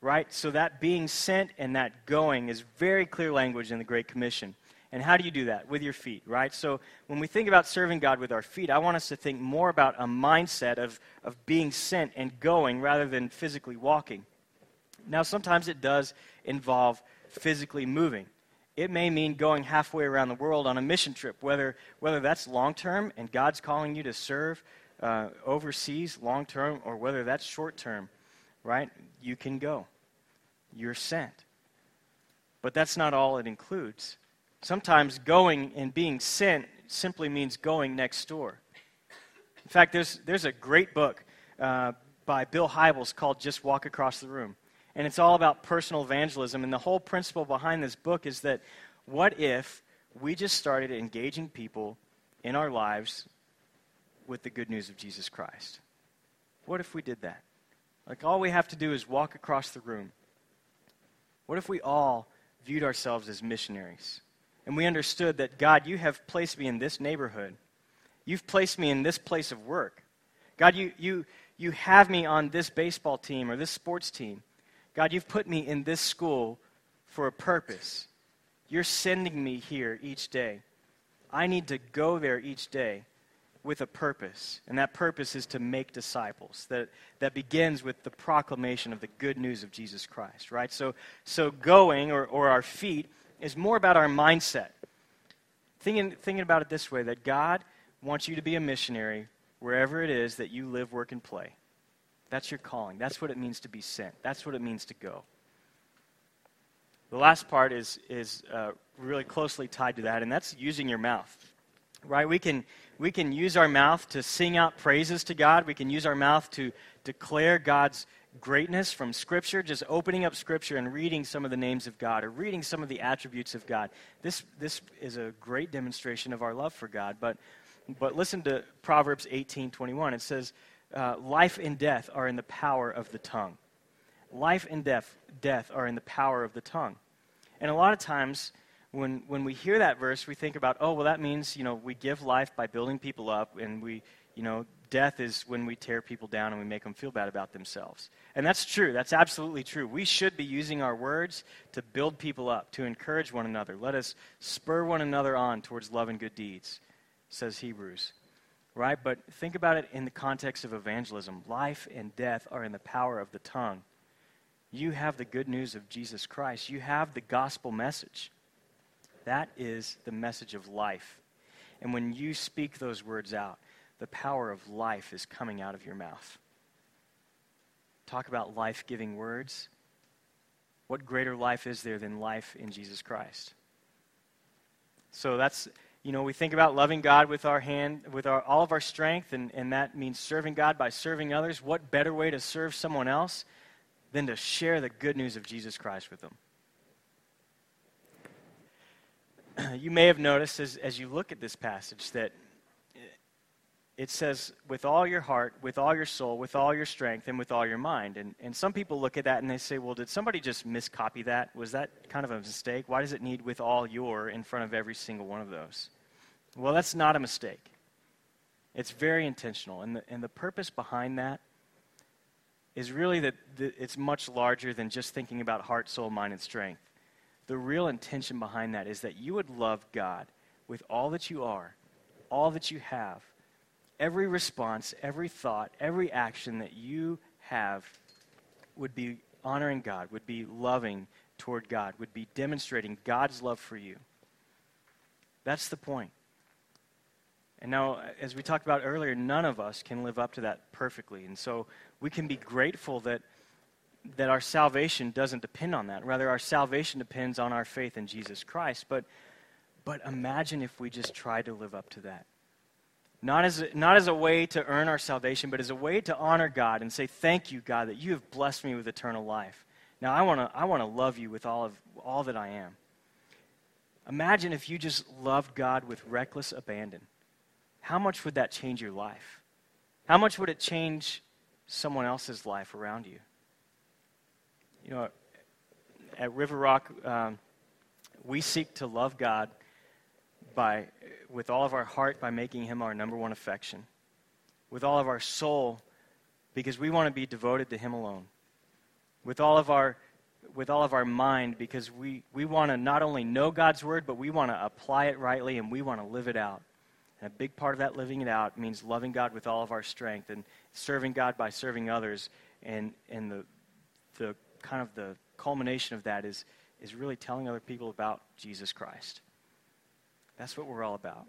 Right? 0.00 0.32
So, 0.32 0.50
that 0.50 0.80
being 0.80 1.08
sent 1.08 1.50
and 1.58 1.74
that 1.76 2.06
going 2.06 2.48
is 2.48 2.64
very 2.76 3.06
clear 3.06 3.32
language 3.32 3.72
in 3.72 3.78
the 3.78 3.84
Great 3.84 4.08
Commission. 4.08 4.54
And 4.92 5.02
how 5.02 5.16
do 5.16 5.24
you 5.24 5.30
do 5.30 5.46
that? 5.46 5.68
With 5.68 5.82
your 5.82 5.92
feet, 5.92 6.22
right? 6.26 6.54
So 6.54 6.80
when 7.06 7.18
we 7.18 7.26
think 7.26 7.48
about 7.48 7.66
serving 7.66 7.98
God 7.98 8.18
with 8.18 8.32
our 8.32 8.40
feet, 8.40 8.70
I 8.70 8.78
want 8.78 8.96
us 8.96 9.08
to 9.08 9.16
think 9.16 9.40
more 9.40 9.68
about 9.68 9.96
a 9.98 10.06
mindset 10.06 10.78
of, 10.78 10.98
of 11.24 11.44
being 11.44 11.70
sent 11.70 12.12
and 12.16 12.38
going 12.40 12.80
rather 12.80 13.06
than 13.06 13.28
physically 13.28 13.76
walking. 13.76 14.24
Now, 15.06 15.22
sometimes 15.22 15.68
it 15.68 15.80
does 15.80 16.14
involve 16.44 17.02
physically 17.28 17.84
moving. 17.84 18.26
It 18.76 18.90
may 18.90 19.10
mean 19.10 19.34
going 19.34 19.64
halfway 19.64 20.04
around 20.04 20.28
the 20.28 20.34
world 20.34 20.66
on 20.66 20.78
a 20.78 20.82
mission 20.82 21.14
trip, 21.14 21.36
whether, 21.40 21.76
whether 22.00 22.20
that's 22.20 22.46
long 22.46 22.74
term 22.74 23.12
and 23.16 23.30
God's 23.30 23.60
calling 23.60 23.94
you 23.94 24.02
to 24.04 24.12
serve 24.12 24.62
uh, 25.00 25.28
overseas 25.44 26.18
long 26.22 26.46
term 26.46 26.80
or 26.84 26.96
whether 26.96 27.24
that's 27.24 27.44
short 27.44 27.76
term, 27.76 28.08
right? 28.66 28.90
You 29.22 29.36
can 29.36 29.58
go. 29.58 29.86
you're 30.74 30.94
sent. 30.94 31.46
But 32.60 32.74
that's 32.74 32.96
not 32.96 33.14
all 33.14 33.38
it 33.38 33.46
includes. 33.46 34.18
Sometimes 34.60 35.18
going 35.20 35.72
and 35.76 35.94
being 35.94 36.20
sent 36.20 36.66
simply 36.86 37.28
means 37.28 37.56
going 37.56 37.96
next 37.96 38.26
door. 38.28 38.60
In 39.64 39.68
fact, 39.68 39.92
there's, 39.92 40.20
there's 40.26 40.44
a 40.44 40.52
great 40.52 40.92
book 40.92 41.24
uh, 41.58 41.92
by 42.26 42.44
Bill 42.44 42.68
Hybels 42.68 43.14
called 43.14 43.40
Just 43.40 43.64
Walk 43.64 43.86
Across 43.86 44.20
the 44.20 44.28
Room. 44.28 44.56
And 44.94 45.06
it's 45.06 45.18
all 45.18 45.34
about 45.34 45.62
personal 45.62 46.02
evangelism. 46.02 46.64
And 46.64 46.72
the 46.72 46.78
whole 46.78 47.00
principle 47.00 47.44
behind 47.44 47.82
this 47.82 47.94
book 47.94 48.26
is 48.26 48.40
that 48.40 48.60
what 49.04 49.38
if 49.40 49.82
we 50.20 50.34
just 50.34 50.56
started 50.56 50.90
engaging 50.90 51.48
people 51.48 51.96
in 52.42 52.56
our 52.56 52.70
lives 52.70 53.28
with 54.26 54.42
the 54.42 54.50
good 54.50 54.68
news 54.68 54.88
of 54.88 54.96
Jesus 54.96 55.28
Christ? 55.28 55.80
What 56.64 56.80
if 56.80 56.94
we 56.94 57.02
did 57.02 57.20
that? 57.22 57.42
Like, 58.08 58.24
all 58.24 58.38
we 58.38 58.50
have 58.50 58.68
to 58.68 58.76
do 58.76 58.92
is 58.92 59.08
walk 59.08 59.34
across 59.34 59.70
the 59.70 59.80
room. 59.80 60.12
What 61.46 61.58
if 61.58 61.68
we 61.68 61.80
all 61.80 62.28
viewed 62.64 62.82
ourselves 62.82 63.28
as 63.28 63.42
missionaries? 63.42 64.20
And 64.64 64.76
we 64.76 64.86
understood 64.86 65.38
that, 65.38 65.58
God, 65.58 65.86
you 65.86 65.98
have 65.98 66.26
placed 66.26 66.58
me 66.58 66.66
in 66.66 66.78
this 66.78 67.00
neighborhood. 67.00 67.56
You've 68.24 68.46
placed 68.46 68.78
me 68.78 68.90
in 68.90 69.02
this 69.02 69.18
place 69.18 69.52
of 69.52 69.64
work. 69.64 70.02
God, 70.56 70.74
you, 70.74 70.92
you, 70.98 71.24
you 71.56 71.70
have 71.72 72.10
me 72.10 72.26
on 72.26 72.48
this 72.48 72.70
baseball 72.70 73.18
team 73.18 73.50
or 73.50 73.56
this 73.56 73.70
sports 73.70 74.10
team. 74.10 74.42
God, 74.94 75.12
you've 75.12 75.28
put 75.28 75.46
me 75.46 75.66
in 75.66 75.84
this 75.84 76.00
school 76.00 76.58
for 77.06 77.26
a 77.26 77.32
purpose. 77.32 78.08
You're 78.68 78.82
sending 78.82 79.42
me 79.42 79.58
here 79.58 79.98
each 80.02 80.28
day. 80.28 80.60
I 81.32 81.46
need 81.46 81.68
to 81.68 81.78
go 81.92 82.18
there 82.18 82.38
each 82.38 82.68
day 82.68 83.02
with 83.66 83.80
a 83.80 83.86
purpose, 83.86 84.60
and 84.68 84.78
that 84.78 84.94
purpose 84.94 85.34
is 85.34 85.44
to 85.46 85.58
make 85.58 85.92
disciples. 85.92 86.66
That, 86.70 86.88
that 87.18 87.34
begins 87.34 87.82
with 87.82 88.02
the 88.04 88.10
proclamation 88.10 88.92
of 88.92 89.00
the 89.00 89.08
good 89.18 89.36
news 89.36 89.62
of 89.62 89.70
Jesus 89.70 90.06
Christ, 90.06 90.52
right? 90.52 90.72
So, 90.72 90.94
so 91.24 91.50
going, 91.50 92.12
or, 92.12 92.24
or 92.26 92.48
our 92.48 92.62
feet, 92.62 93.06
is 93.40 93.56
more 93.56 93.76
about 93.76 93.96
our 93.96 94.06
mindset. 94.06 94.68
Thinking, 95.80 96.12
thinking 96.12 96.42
about 96.42 96.62
it 96.62 96.68
this 96.68 96.90
way 96.90 97.02
that 97.02 97.24
God 97.24 97.62
wants 98.02 98.28
you 98.28 98.36
to 98.36 98.42
be 98.42 98.54
a 98.54 98.60
missionary 98.60 99.28
wherever 99.58 100.02
it 100.02 100.10
is 100.10 100.36
that 100.36 100.50
you 100.50 100.68
live, 100.68 100.92
work, 100.92 101.12
and 101.12 101.22
play. 101.22 101.52
That's 102.30 102.50
your 102.50 102.58
calling. 102.58 102.98
That's 102.98 103.20
what 103.20 103.30
it 103.30 103.36
means 103.36 103.60
to 103.60 103.68
be 103.68 103.80
sent. 103.80 104.14
That's 104.22 104.46
what 104.46 104.54
it 104.54 104.62
means 104.62 104.84
to 104.86 104.94
go. 104.94 105.24
The 107.10 107.18
last 107.18 107.48
part 107.48 107.72
is, 107.72 107.98
is 108.08 108.42
uh, 108.52 108.72
really 108.98 109.24
closely 109.24 109.68
tied 109.68 109.96
to 109.96 110.02
that, 110.02 110.22
and 110.22 110.30
that's 110.30 110.56
using 110.58 110.88
your 110.88 110.98
mouth. 110.98 111.52
Right? 112.04 112.28
We 112.28 112.38
can, 112.38 112.64
we 112.98 113.10
can 113.10 113.32
use 113.32 113.56
our 113.56 113.68
mouth 113.68 114.08
to 114.10 114.22
sing 114.22 114.56
out 114.56 114.76
praises 114.76 115.24
to 115.24 115.34
God. 115.34 115.66
We 115.66 115.74
can 115.74 115.90
use 115.90 116.06
our 116.06 116.14
mouth 116.14 116.50
to 116.52 116.72
declare 117.04 117.58
God's 117.58 118.06
greatness 118.40 118.92
from 118.92 119.12
Scripture, 119.12 119.62
just 119.62 119.82
opening 119.88 120.24
up 120.24 120.34
Scripture 120.34 120.76
and 120.76 120.92
reading 120.92 121.24
some 121.24 121.44
of 121.44 121.50
the 121.50 121.56
names 121.56 121.86
of 121.86 121.98
God 121.98 122.24
or 122.24 122.30
reading 122.30 122.62
some 122.62 122.82
of 122.82 122.88
the 122.88 123.00
attributes 123.00 123.54
of 123.54 123.66
God. 123.66 123.90
This, 124.22 124.44
this 124.58 124.80
is 125.00 125.16
a 125.16 125.32
great 125.40 125.70
demonstration 125.70 126.32
of 126.32 126.42
our 126.42 126.54
love 126.54 126.72
for 126.74 126.88
God. 126.88 127.16
But, 127.20 127.38
but 127.98 128.16
listen 128.16 128.42
to 128.42 128.62
Proverbs 128.82 129.26
18 129.30 129.70
21. 129.70 130.14
It 130.14 130.22
says, 130.22 130.52
uh, 130.94 131.16
Life 131.18 131.58
and 131.62 131.78
death 131.78 132.10
are 132.14 132.28
in 132.28 132.36
the 132.36 132.42
power 132.44 132.90
of 132.90 133.10
the 133.10 133.18
tongue. 133.18 133.56
Life 134.32 134.66
and 134.70 134.84
death, 134.84 135.16
death 135.40 135.70
are 135.74 135.86
in 135.86 135.94
the 135.94 136.00
power 136.02 136.44
of 136.44 136.52
the 136.52 136.60
tongue. 136.60 136.96
And 137.60 137.70
a 137.70 137.74
lot 137.74 137.92
of 137.92 137.98
times, 137.98 138.52
when, 138.96 139.22
when 139.28 139.44
we 139.44 139.52
hear 139.52 139.78
that 139.78 139.98
verse, 139.98 140.26
we 140.26 140.34
think 140.34 140.56
about, 140.56 140.78
oh, 140.80 140.94
well, 140.94 141.04
that 141.04 141.20
means, 141.20 141.56
you 141.56 141.64
know, 141.64 141.74
we 141.74 141.94
give 141.94 142.22
life 142.22 142.56
by 142.56 142.66
building 142.66 142.98
people 142.98 143.28
up, 143.28 143.58
and 143.58 143.82
we, 143.82 144.02
you 144.34 144.42
know, 144.42 144.64
death 144.88 145.20
is 145.20 145.44
when 145.46 145.66
we 145.66 145.76
tear 145.76 146.00
people 146.00 146.28
down 146.28 146.52
and 146.52 146.60
we 146.60 146.66
make 146.66 146.82
them 146.82 146.94
feel 146.94 147.10
bad 147.10 147.28
about 147.28 147.52
themselves. 147.52 148.08
And 148.34 148.46
that's 148.46 148.64
true. 148.64 148.92
That's 148.92 149.12
absolutely 149.12 149.64
true. 149.64 149.86
We 149.86 150.04
should 150.04 150.36
be 150.36 150.44
using 150.44 150.80
our 150.80 150.94
words 150.94 151.44
to 151.72 151.82
build 151.82 152.18
people 152.18 152.48
up, 152.48 152.72
to 152.72 152.84
encourage 152.84 153.32
one 153.32 153.44
another. 153.44 153.76
Let 153.76 153.94
us 153.94 154.14
spur 154.40 154.84
one 154.84 155.02
another 155.02 155.36
on 155.36 155.60
towards 155.60 155.90
love 155.90 156.08
and 156.08 156.18
good 156.18 156.34
deeds, 156.34 156.80
says 157.28 157.58
Hebrews. 157.58 158.12
Right? 158.74 158.98
But 159.02 159.18
think 159.32 159.54
about 159.54 159.76
it 159.76 159.88
in 159.92 160.04
the 160.04 160.10
context 160.10 160.64
of 160.64 160.72
evangelism. 160.72 161.42
Life 161.48 161.88
and 161.94 162.14
death 162.16 162.46
are 162.50 162.64
in 162.64 162.72
the 162.72 162.78
power 162.78 163.18
of 163.18 163.30
the 163.32 163.38
tongue. 163.40 163.82
You 164.70 164.90
have 164.92 165.16
the 165.16 165.24
good 165.24 165.48
news 165.48 165.74
of 165.74 165.88
Jesus 165.88 166.26
Christ, 166.26 166.70
you 166.70 166.80
have 166.80 167.12
the 167.14 167.20
gospel 167.20 167.72
message. 167.72 168.30
That 169.26 169.50
is 169.58 169.98
the 170.04 170.12
message 170.12 170.54
of 170.54 170.68
life. 170.68 171.18
And 171.82 171.92
when 171.92 172.12
you 172.12 172.32
speak 172.32 172.78
those 172.78 173.04
words 173.04 173.34
out, 173.34 173.58
the 173.98 174.06
power 174.06 174.50
of 174.50 174.66
life 174.68 175.12
is 175.12 175.26
coming 175.26 175.60
out 175.60 175.74
of 175.74 175.84
your 175.84 175.94
mouth. 175.94 176.38
Talk 178.06 178.28
about 178.28 178.56
life 178.56 178.84
giving 178.86 179.16
words. 179.16 179.68
What 180.86 181.04
greater 181.04 181.34
life 181.34 181.66
is 181.66 181.82
there 181.82 181.98
than 181.98 182.20
life 182.20 182.54
in 182.56 182.70
Jesus 182.70 183.02
Christ? 183.02 183.54
So 185.10 185.36
that's, 185.36 185.66
you 186.04 186.12
know, 186.12 186.22
we 186.22 186.32
think 186.32 186.52
about 186.52 186.76
loving 186.76 187.00
God 187.00 187.28
with 187.28 187.44
our 187.44 187.58
hand, 187.58 188.02
with 188.12 188.26
our, 188.26 188.42
all 188.42 188.62
of 188.62 188.70
our 188.70 188.80
strength, 188.80 189.32
and, 189.32 189.50
and 189.54 189.72
that 189.72 189.96
means 189.96 190.20
serving 190.20 190.54
God 190.54 190.78
by 190.78 190.90
serving 190.90 191.34
others. 191.34 191.60
What 191.60 191.90
better 191.90 192.14
way 192.14 192.30
to 192.30 192.38
serve 192.38 192.76
someone 192.76 193.08
else 193.08 193.44
than 194.12 194.28
to 194.28 194.36
share 194.36 194.80
the 194.80 194.88
good 194.88 195.16
news 195.16 195.36
of 195.36 195.42
Jesus 195.42 195.76
Christ 195.76 196.12
with 196.12 196.20
them? 196.20 196.36
You 199.78 199.90
may 199.90 200.06
have 200.06 200.18
noticed 200.18 200.60
as, 200.60 200.76
as 200.76 200.98
you 200.98 201.08
look 201.08 201.32
at 201.32 201.40
this 201.40 201.56
passage 201.56 202.10
that 202.12 202.32
it 203.96 204.10
says, 204.10 204.52
with 204.68 204.84
all 204.84 205.06
your 205.06 205.22
heart, 205.22 205.54
with 205.62 205.78
all 205.78 205.94
your 205.94 206.04
soul, 206.04 206.36
with 206.36 206.54
all 206.54 206.74
your 206.74 206.84
strength, 206.84 207.28
and 207.28 207.38
with 207.38 207.50
all 207.50 207.66
your 207.66 207.78
mind. 207.78 208.18
And, 208.18 208.34
and 208.40 208.54
some 208.54 208.74
people 208.74 209.00
look 209.00 209.16
at 209.16 209.24
that 209.24 209.40
and 209.40 209.50
they 209.50 209.56
say, 209.56 209.78
well, 209.78 209.94
did 209.94 210.10
somebody 210.10 210.38
just 210.38 210.66
miscopy 210.66 211.22
that? 211.22 211.56
Was 211.56 211.72
that 211.72 212.10
kind 212.10 212.24
of 212.24 212.30
a 212.30 212.38
mistake? 212.38 212.84
Why 212.88 213.00
does 213.00 213.14
it 213.14 213.22
need 213.22 213.40
with 213.40 213.58
all 213.58 213.86
your 213.86 214.28
in 214.28 214.42
front 214.42 214.66
of 214.66 214.74
every 214.74 214.94
single 214.94 215.26
one 215.26 215.40
of 215.40 215.48
those? 215.48 215.88
Well, 216.56 216.74
that's 216.74 216.94
not 216.94 217.16
a 217.16 217.18
mistake. 217.18 217.70
It's 218.74 218.90
very 218.90 219.26
intentional. 219.26 219.80
And 219.80 219.96
the, 219.96 220.02
and 220.08 220.22
the 220.22 220.28
purpose 220.28 220.68
behind 220.68 221.18
that 221.18 221.40
is 222.74 222.92
really 222.92 223.20
that 223.20 223.34
the, 223.56 223.72
it's 223.82 223.96
much 223.96 224.28
larger 224.28 224.74
than 224.74 224.90
just 224.90 225.14
thinking 225.14 225.40
about 225.40 225.62
heart, 225.62 225.88
soul, 225.88 226.10
mind, 226.10 226.34
and 226.34 226.42
strength. 226.42 226.82
The 227.46 227.56
real 227.56 227.88
intention 227.88 228.38
behind 228.38 228.74
that 228.74 228.86
is 228.86 229.00
that 229.00 229.16
you 229.16 229.34
would 229.34 229.50
love 229.50 229.86
God 229.92 230.26
with 230.68 230.82
all 230.90 231.10
that 231.10 231.30
you 231.30 231.44
are, 231.44 231.76
all 232.30 232.50
that 232.50 232.70
you 232.70 232.80
have 232.80 233.22
every 233.98 234.26
response, 234.26 234.94
every 235.02 235.28
thought, 235.28 235.72
every 235.80 236.10
action 236.12 236.58
that 236.58 236.74
you 236.74 237.18
have 237.40 237.84
would 238.76 238.94
be 238.94 239.18
honoring 239.44 239.80
God, 239.80 240.10
would 240.10 240.26
be 240.26 240.44
loving 240.44 241.06
toward 241.38 241.68
God, 241.68 241.94
would 241.98 242.12
be 242.12 242.26
demonstrating 242.34 242.98
God's 243.04 243.42
love 243.42 243.60
for 243.60 243.76
you. 243.76 243.96
That's 245.44 245.68
the 245.68 245.76
point. 245.76 246.10
And 247.60 247.70
now, 247.70 248.00
as 248.20 248.34
we 248.34 248.42
talked 248.42 248.66
about 248.66 248.82
earlier, 248.84 249.14
none 249.14 249.44
of 249.44 249.58
us 249.58 249.82
can 249.82 250.04
live 250.04 250.18
up 250.18 250.32
to 250.34 250.42
that 250.42 250.72
perfectly. 250.72 251.24
And 251.24 251.38
so 251.38 251.66
we 252.00 252.10
can 252.10 252.26
be 252.26 252.36
grateful 252.36 253.00
that, 253.00 253.22
that 254.16 254.28
our 254.28 254.40
salvation 254.40 255.10
doesn't 255.10 255.42
depend 255.42 255.74
on 255.74 255.88
that. 255.88 256.04
Rather, 256.04 256.28
our 256.28 256.38
salvation 256.38 256.98
depends 256.98 257.38
on 257.38 257.52
our 257.52 257.64
faith 257.64 257.96
in 257.96 258.06
Jesus 258.06 258.44
Christ. 258.44 258.86
But, 258.88 259.04
but 259.84 260.00
imagine 260.06 260.62
if 260.62 260.78
we 260.80 260.90
just 260.90 261.14
tried 261.14 261.46
to 261.46 261.54
live 261.54 261.74
up 261.74 261.88
to 261.90 262.00
that. 262.00 262.26
Not 263.22 263.44
as, 263.44 263.60
a, 263.60 263.68
not 263.76 263.96
as 263.96 264.08
a 264.08 264.14
way 264.14 264.46
to 264.46 264.64
earn 264.64 264.88
our 264.88 264.98
salvation, 264.98 265.50
but 265.50 265.60
as 265.60 265.70
a 265.70 265.74
way 265.74 266.00
to 266.02 266.16
honor 266.16 266.48
God 266.48 266.82
and 266.82 266.92
say, 266.92 267.06
Thank 267.06 267.50
you, 267.50 267.60
God, 267.60 267.88
that 267.88 267.96
you 267.96 268.12
have 268.12 268.30
blessed 268.30 268.64
me 268.64 268.74
with 268.74 268.86
eternal 268.86 269.24
life. 269.24 269.64
Now, 270.00 270.12
I 270.12 270.22
want 270.22 270.40
to 270.40 270.50
I 270.54 270.64
wanna 270.66 270.86
love 270.86 271.18
you 271.18 271.30
with 271.30 271.46
all, 271.46 271.64
of, 271.64 271.72
all 272.04 272.24
that 272.24 272.36
I 272.36 272.48
am. 272.48 272.76
Imagine 274.08 274.52
if 274.52 274.68
you 274.68 274.78
just 274.78 275.04
loved 275.20 275.54
God 275.54 275.84
with 275.84 276.04
reckless 276.06 276.52
abandon. 276.52 277.06
How 277.80 277.98
much 277.98 278.24
would 278.24 278.34
that 278.34 278.50
change 278.50 278.80
your 278.80 278.92
life? 278.92 279.40
How 280.06 280.18
much 280.18 280.38
would 280.38 280.48
it 280.48 280.60
change 280.60 281.22
someone 281.66 282.04
else's 282.04 282.46
life 282.46 282.74
around 282.74 283.06
you? 283.06 283.18
You 284.86 284.94
know, 284.94 285.08
at 286.16 286.32
River 286.32 286.56
Rock, 286.56 286.88
um, 287.04 287.40
we 288.24 288.40
seek 288.40 288.72
to 288.74 288.86
love 288.86 289.18
God 289.18 289.50
by, 290.54 290.84
with 291.28 291.50
all 291.50 291.64
of 291.64 291.74
our 291.74 291.82
heart 291.82 292.20
by 292.20 292.30
making 292.30 292.62
him 292.62 292.82
our 292.82 292.94
number 292.94 293.16
one 293.16 293.32
affection, 293.32 293.84
with 294.70 294.84
all 294.84 295.00
of 295.00 295.08
our 295.08 295.18
soul 295.18 295.80
because 296.54 296.78
we 296.78 296.88
want 296.88 297.08
to 297.08 297.12
be 297.12 297.26
devoted 297.26 297.68
to 297.70 297.76
him 297.76 297.94
alone, 297.94 298.26
with 299.24 299.40
all 299.40 299.58
of 299.58 299.70
our 299.70 299.96
with 300.54 300.70
all 300.70 300.84
of 300.84 300.92
our 300.92 301.04
mind 301.04 301.58
because 301.58 301.90
we, 301.90 302.22
we 302.32 302.44
want 302.44 302.70
to 302.70 302.76
not 302.76 303.02
only 303.02 303.24
know 303.24 303.50
God's 303.50 303.82
word, 303.82 304.04
but 304.06 304.16
we 304.16 304.30
want 304.30 304.52
to 304.52 304.64
apply 304.64 305.06
it 305.06 305.18
rightly 305.18 305.58
and 305.58 305.72
we 305.72 305.82
want 305.82 306.00
to 306.00 306.06
live 306.06 306.28
it 306.28 306.36
out. 306.36 306.62
And 307.20 307.26
a 307.26 307.30
big 307.30 307.56
part 307.56 307.74
of 307.74 307.80
that 307.80 307.96
living 307.96 308.20
it 308.20 308.28
out 308.28 308.56
means 308.56 308.84
loving 308.84 309.10
God 309.10 309.34
with 309.34 309.48
all 309.48 309.64
of 309.64 309.72
our 309.72 309.82
strength 309.82 310.30
and 310.30 310.44
serving 310.72 311.12
God 311.12 311.36
by 311.36 311.50
serving 311.50 311.90
others. 311.90 312.30
And, 312.62 312.94
and 313.10 313.30
the, 313.30 313.44
the 314.18 314.36
kind 314.62 314.82
of 314.82 314.94
the 314.94 315.16
culmination 315.36 315.96
of 315.96 316.04
that 316.04 316.24
is, 316.24 316.44
is 316.80 316.94
really 316.94 317.16
telling 317.16 317.48
other 317.48 317.60
people 317.60 317.90
about 317.90 318.22
Jesus 318.36 318.72
Christ. 318.72 319.20
That's 320.38 320.56
what 320.56 320.66
we're 320.66 320.82
all 320.82 320.94
about. 320.94 321.26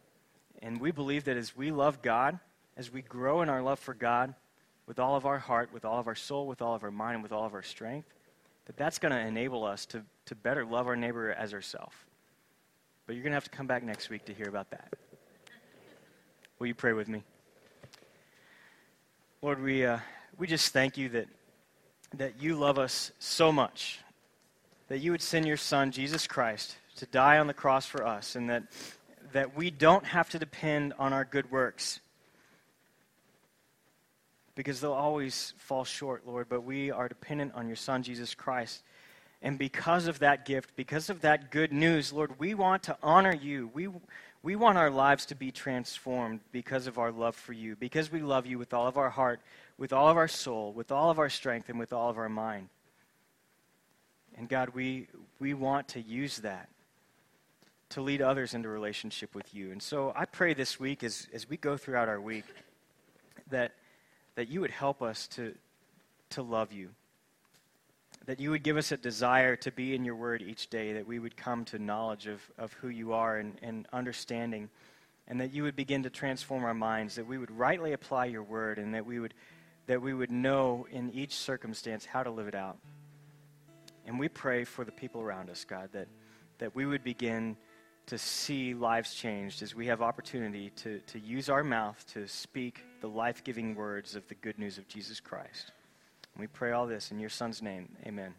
And 0.61 0.81
we 0.81 0.91
believe 0.91 1.25
that 1.25 1.37
as 1.37 1.55
we 1.55 1.71
love 1.71 2.01
God, 2.01 2.39
as 2.75 2.91
we 2.91 3.01
grow 3.01 3.41
in 3.41 3.49
our 3.49 3.61
love 3.61 3.79
for 3.79 3.93
God 3.93 4.33
with 4.85 4.99
all 4.99 5.15
of 5.15 5.25
our 5.25 5.39
heart, 5.39 5.71
with 5.73 5.85
all 5.85 5.99
of 5.99 6.07
our 6.07 6.15
soul, 6.15 6.47
with 6.47 6.61
all 6.61 6.73
of 6.73 6.83
our 6.83 6.91
mind, 6.91 7.15
and 7.15 7.23
with 7.23 7.31
all 7.31 7.45
of 7.45 7.53
our 7.53 7.63
strength, 7.63 8.07
that 8.65 8.77
that's 8.77 8.99
going 8.99 9.11
to 9.11 9.19
enable 9.19 9.63
us 9.63 9.85
to, 9.87 10.03
to 10.25 10.35
better 10.35 10.65
love 10.65 10.87
our 10.87 10.95
neighbor 10.95 11.31
as 11.31 11.53
ourselves. 11.53 11.95
But 13.05 13.15
you're 13.15 13.23
going 13.23 13.31
to 13.31 13.35
have 13.37 13.45
to 13.45 13.49
come 13.49 13.67
back 13.67 13.83
next 13.83 14.09
week 14.09 14.25
to 14.25 14.33
hear 14.33 14.49
about 14.49 14.71
that. 14.71 14.93
Will 16.59 16.67
you 16.67 16.75
pray 16.75 16.93
with 16.93 17.07
me? 17.07 17.23
Lord, 19.41 19.61
we, 19.61 19.85
uh, 19.85 19.99
we 20.37 20.47
just 20.47 20.73
thank 20.73 20.97
you 20.97 21.09
that, 21.09 21.27
that 22.15 22.41
you 22.41 22.55
love 22.55 22.79
us 22.79 23.11
so 23.19 23.51
much, 23.51 23.99
that 24.87 24.99
you 24.99 25.11
would 25.11 25.21
send 25.21 25.45
your 25.45 25.57
Son, 25.57 25.91
Jesus 25.91 26.27
Christ, 26.27 26.77
to 26.97 27.05
die 27.05 27.37
on 27.37 27.47
the 27.47 27.53
cross 27.53 27.85
for 27.85 28.05
us, 28.05 28.35
and 28.35 28.49
that, 28.49 28.63
that 29.33 29.55
we 29.55 29.69
don't 29.69 30.05
have 30.05 30.29
to 30.29 30.39
depend 30.39 30.93
on 30.97 31.13
our 31.13 31.25
good 31.25 31.51
works 31.51 31.99
because 34.57 34.81
they'll 34.81 34.91
always 34.91 35.53
fall 35.57 35.85
short, 35.85 36.25
Lord, 36.25 36.47
but 36.49 36.61
we 36.61 36.89
are 36.89 37.07
dependent 37.07 37.53
on 37.53 37.67
your 37.67 37.75
Son, 37.75 38.01
Jesus 38.01 38.33
Christ. 38.33 38.81
And 39.43 39.59
because 39.59 40.07
of 40.07 40.19
that 40.19 40.45
gift, 40.45 40.75
because 40.75 41.11
of 41.11 41.21
that 41.21 41.51
good 41.51 41.71
news, 41.71 42.11
Lord, 42.11 42.39
we 42.39 42.55
want 42.55 42.83
to 42.83 42.97
honor 43.03 43.35
you. 43.35 43.69
We, 43.71 43.87
we 44.41 44.55
want 44.55 44.79
our 44.79 44.89
lives 44.89 45.27
to 45.27 45.35
be 45.35 45.51
transformed 45.51 46.39
because 46.51 46.87
of 46.87 46.97
our 46.97 47.11
love 47.11 47.35
for 47.35 47.53
you, 47.53 47.75
because 47.75 48.11
we 48.11 48.21
love 48.21 48.47
you 48.47 48.57
with 48.57 48.73
all 48.73 48.87
of 48.87 48.97
our 48.97 49.11
heart, 49.11 49.41
with 49.77 49.93
all 49.93 50.09
of 50.09 50.17
our 50.17 50.27
soul, 50.27 50.73
with 50.73 50.91
all 50.91 51.09
of 51.09 51.19
our 51.19 51.29
strength, 51.29 51.69
and 51.69 51.79
with 51.79 51.93
all 51.93 52.09
of 52.09 52.17
our 52.17 52.29
mind. 52.29 52.69
And 54.37 54.47
God, 54.47 54.69
we, 54.69 55.07
we 55.39 55.53
want 55.53 55.89
to 55.89 56.01
use 56.01 56.37
that 56.37 56.69
to 57.89 58.01
lead 58.01 58.21
others 58.21 58.53
into 58.53 58.69
relationship 58.69 59.33
with 59.33 59.53
you. 59.53 59.71
And 59.71 59.81
so 59.81 60.13
I 60.15 60.25
pray 60.25 60.53
this 60.53 60.79
week, 60.79 61.03
as, 61.03 61.27
as 61.33 61.49
we 61.49 61.57
go 61.57 61.77
throughout 61.77 62.09
our 62.09 62.19
week, 62.19 62.45
that 63.49 63.71
that 64.37 64.49
you 64.49 64.61
would 64.61 64.71
help 64.71 65.01
us 65.01 65.27
to, 65.27 65.53
to 66.29 66.43
love 66.43 66.71
you. 66.71 66.89
That 68.27 68.39
you 68.39 68.51
would 68.51 68.61
give 68.61 68.77
us 68.77 68.91
a 68.91 68.97
desire 68.97 69.55
to 69.55 69.71
be 69.71 69.95
in 69.95 70.05
your 70.05 70.15
word 70.15 70.43
each 70.43 70.69
day, 70.69 70.93
that 70.93 71.07
we 71.07 71.17
would 71.17 71.35
come 71.35 71.65
to 71.65 71.79
knowledge 71.79 72.27
of, 72.27 72.39
of 72.55 72.71
who 72.73 72.89
you 72.89 73.13
are 73.13 73.37
and, 73.37 73.57
and 73.63 73.87
understanding, 73.91 74.69
and 75.27 75.41
that 75.41 75.53
you 75.53 75.63
would 75.63 75.75
begin 75.75 76.03
to 76.03 76.11
transform 76.11 76.63
our 76.63 76.75
minds, 76.75 77.15
that 77.15 77.25
we 77.25 77.39
would 77.39 77.49
rightly 77.49 77.93
apply 77.93 78.25
your 78.25 78.43
word, 78.43 78.77
and 78.77 78.93
that 78.93 79.07
we 79.07 79.19
would, 79.19 79.33
that 79.87 80.01
we 80.01 80.13
would 80.13 80.31
know 80.31 80.85
in 80.91 81.09
each 81.11 81.33
circumstance 81.35 82.05
how 82.05 82.23
to 82.23 82.29
live 82.29 82.47
it 82.47 82.55
out. 82.55 82.77
And 84.05 84.19
we 84.19 84.29
pray 84.29 84.63
for 84.63 84.85
the 84.85 84.91
people 84.91 85.21
around 85.21 85.49
us, 85.49 85.65
God, 85.65 85.89
that, 85.93 86.07
that 86.59 86.75
we 86.75 86.85
would 86.85 87.03
begin 87.03 87.57
to 88.07 88.17
see 88.17 88.73
lives 88.73 89.13
changed 89.13 89.61
as 89.61 89.75
we 89.75 89.87
have 89.87 90.01
opportunity 90.01 90.69
to, 90.77 90.99
to 90.99 91.19
use 91.19 91.49
our 91.49 91.63
mouth 91.63 92.05
to 92.13 92.25
speak 92.27 92.83
the 93.01 93.09
life 93.09 93.43
giving 93.43 93.75
words 93.75 94.15
of 94.15 94.25
the 94.27 94.35
good 94.35 94.57
news 94.57 94.77
of 94.77 94.87
Jesus 94.87 95.19
Christ. 95.19 95.71
And 96.33 96.41
we 96.41 96.47
pray 96.47 96.71
all 96.71 96.87
this 96.87 97.11
in 97.11 97.19
your 97.19 97.29
Son's 97.29 97.61
name. 97.61 97.89
Amen. 98.05 98.33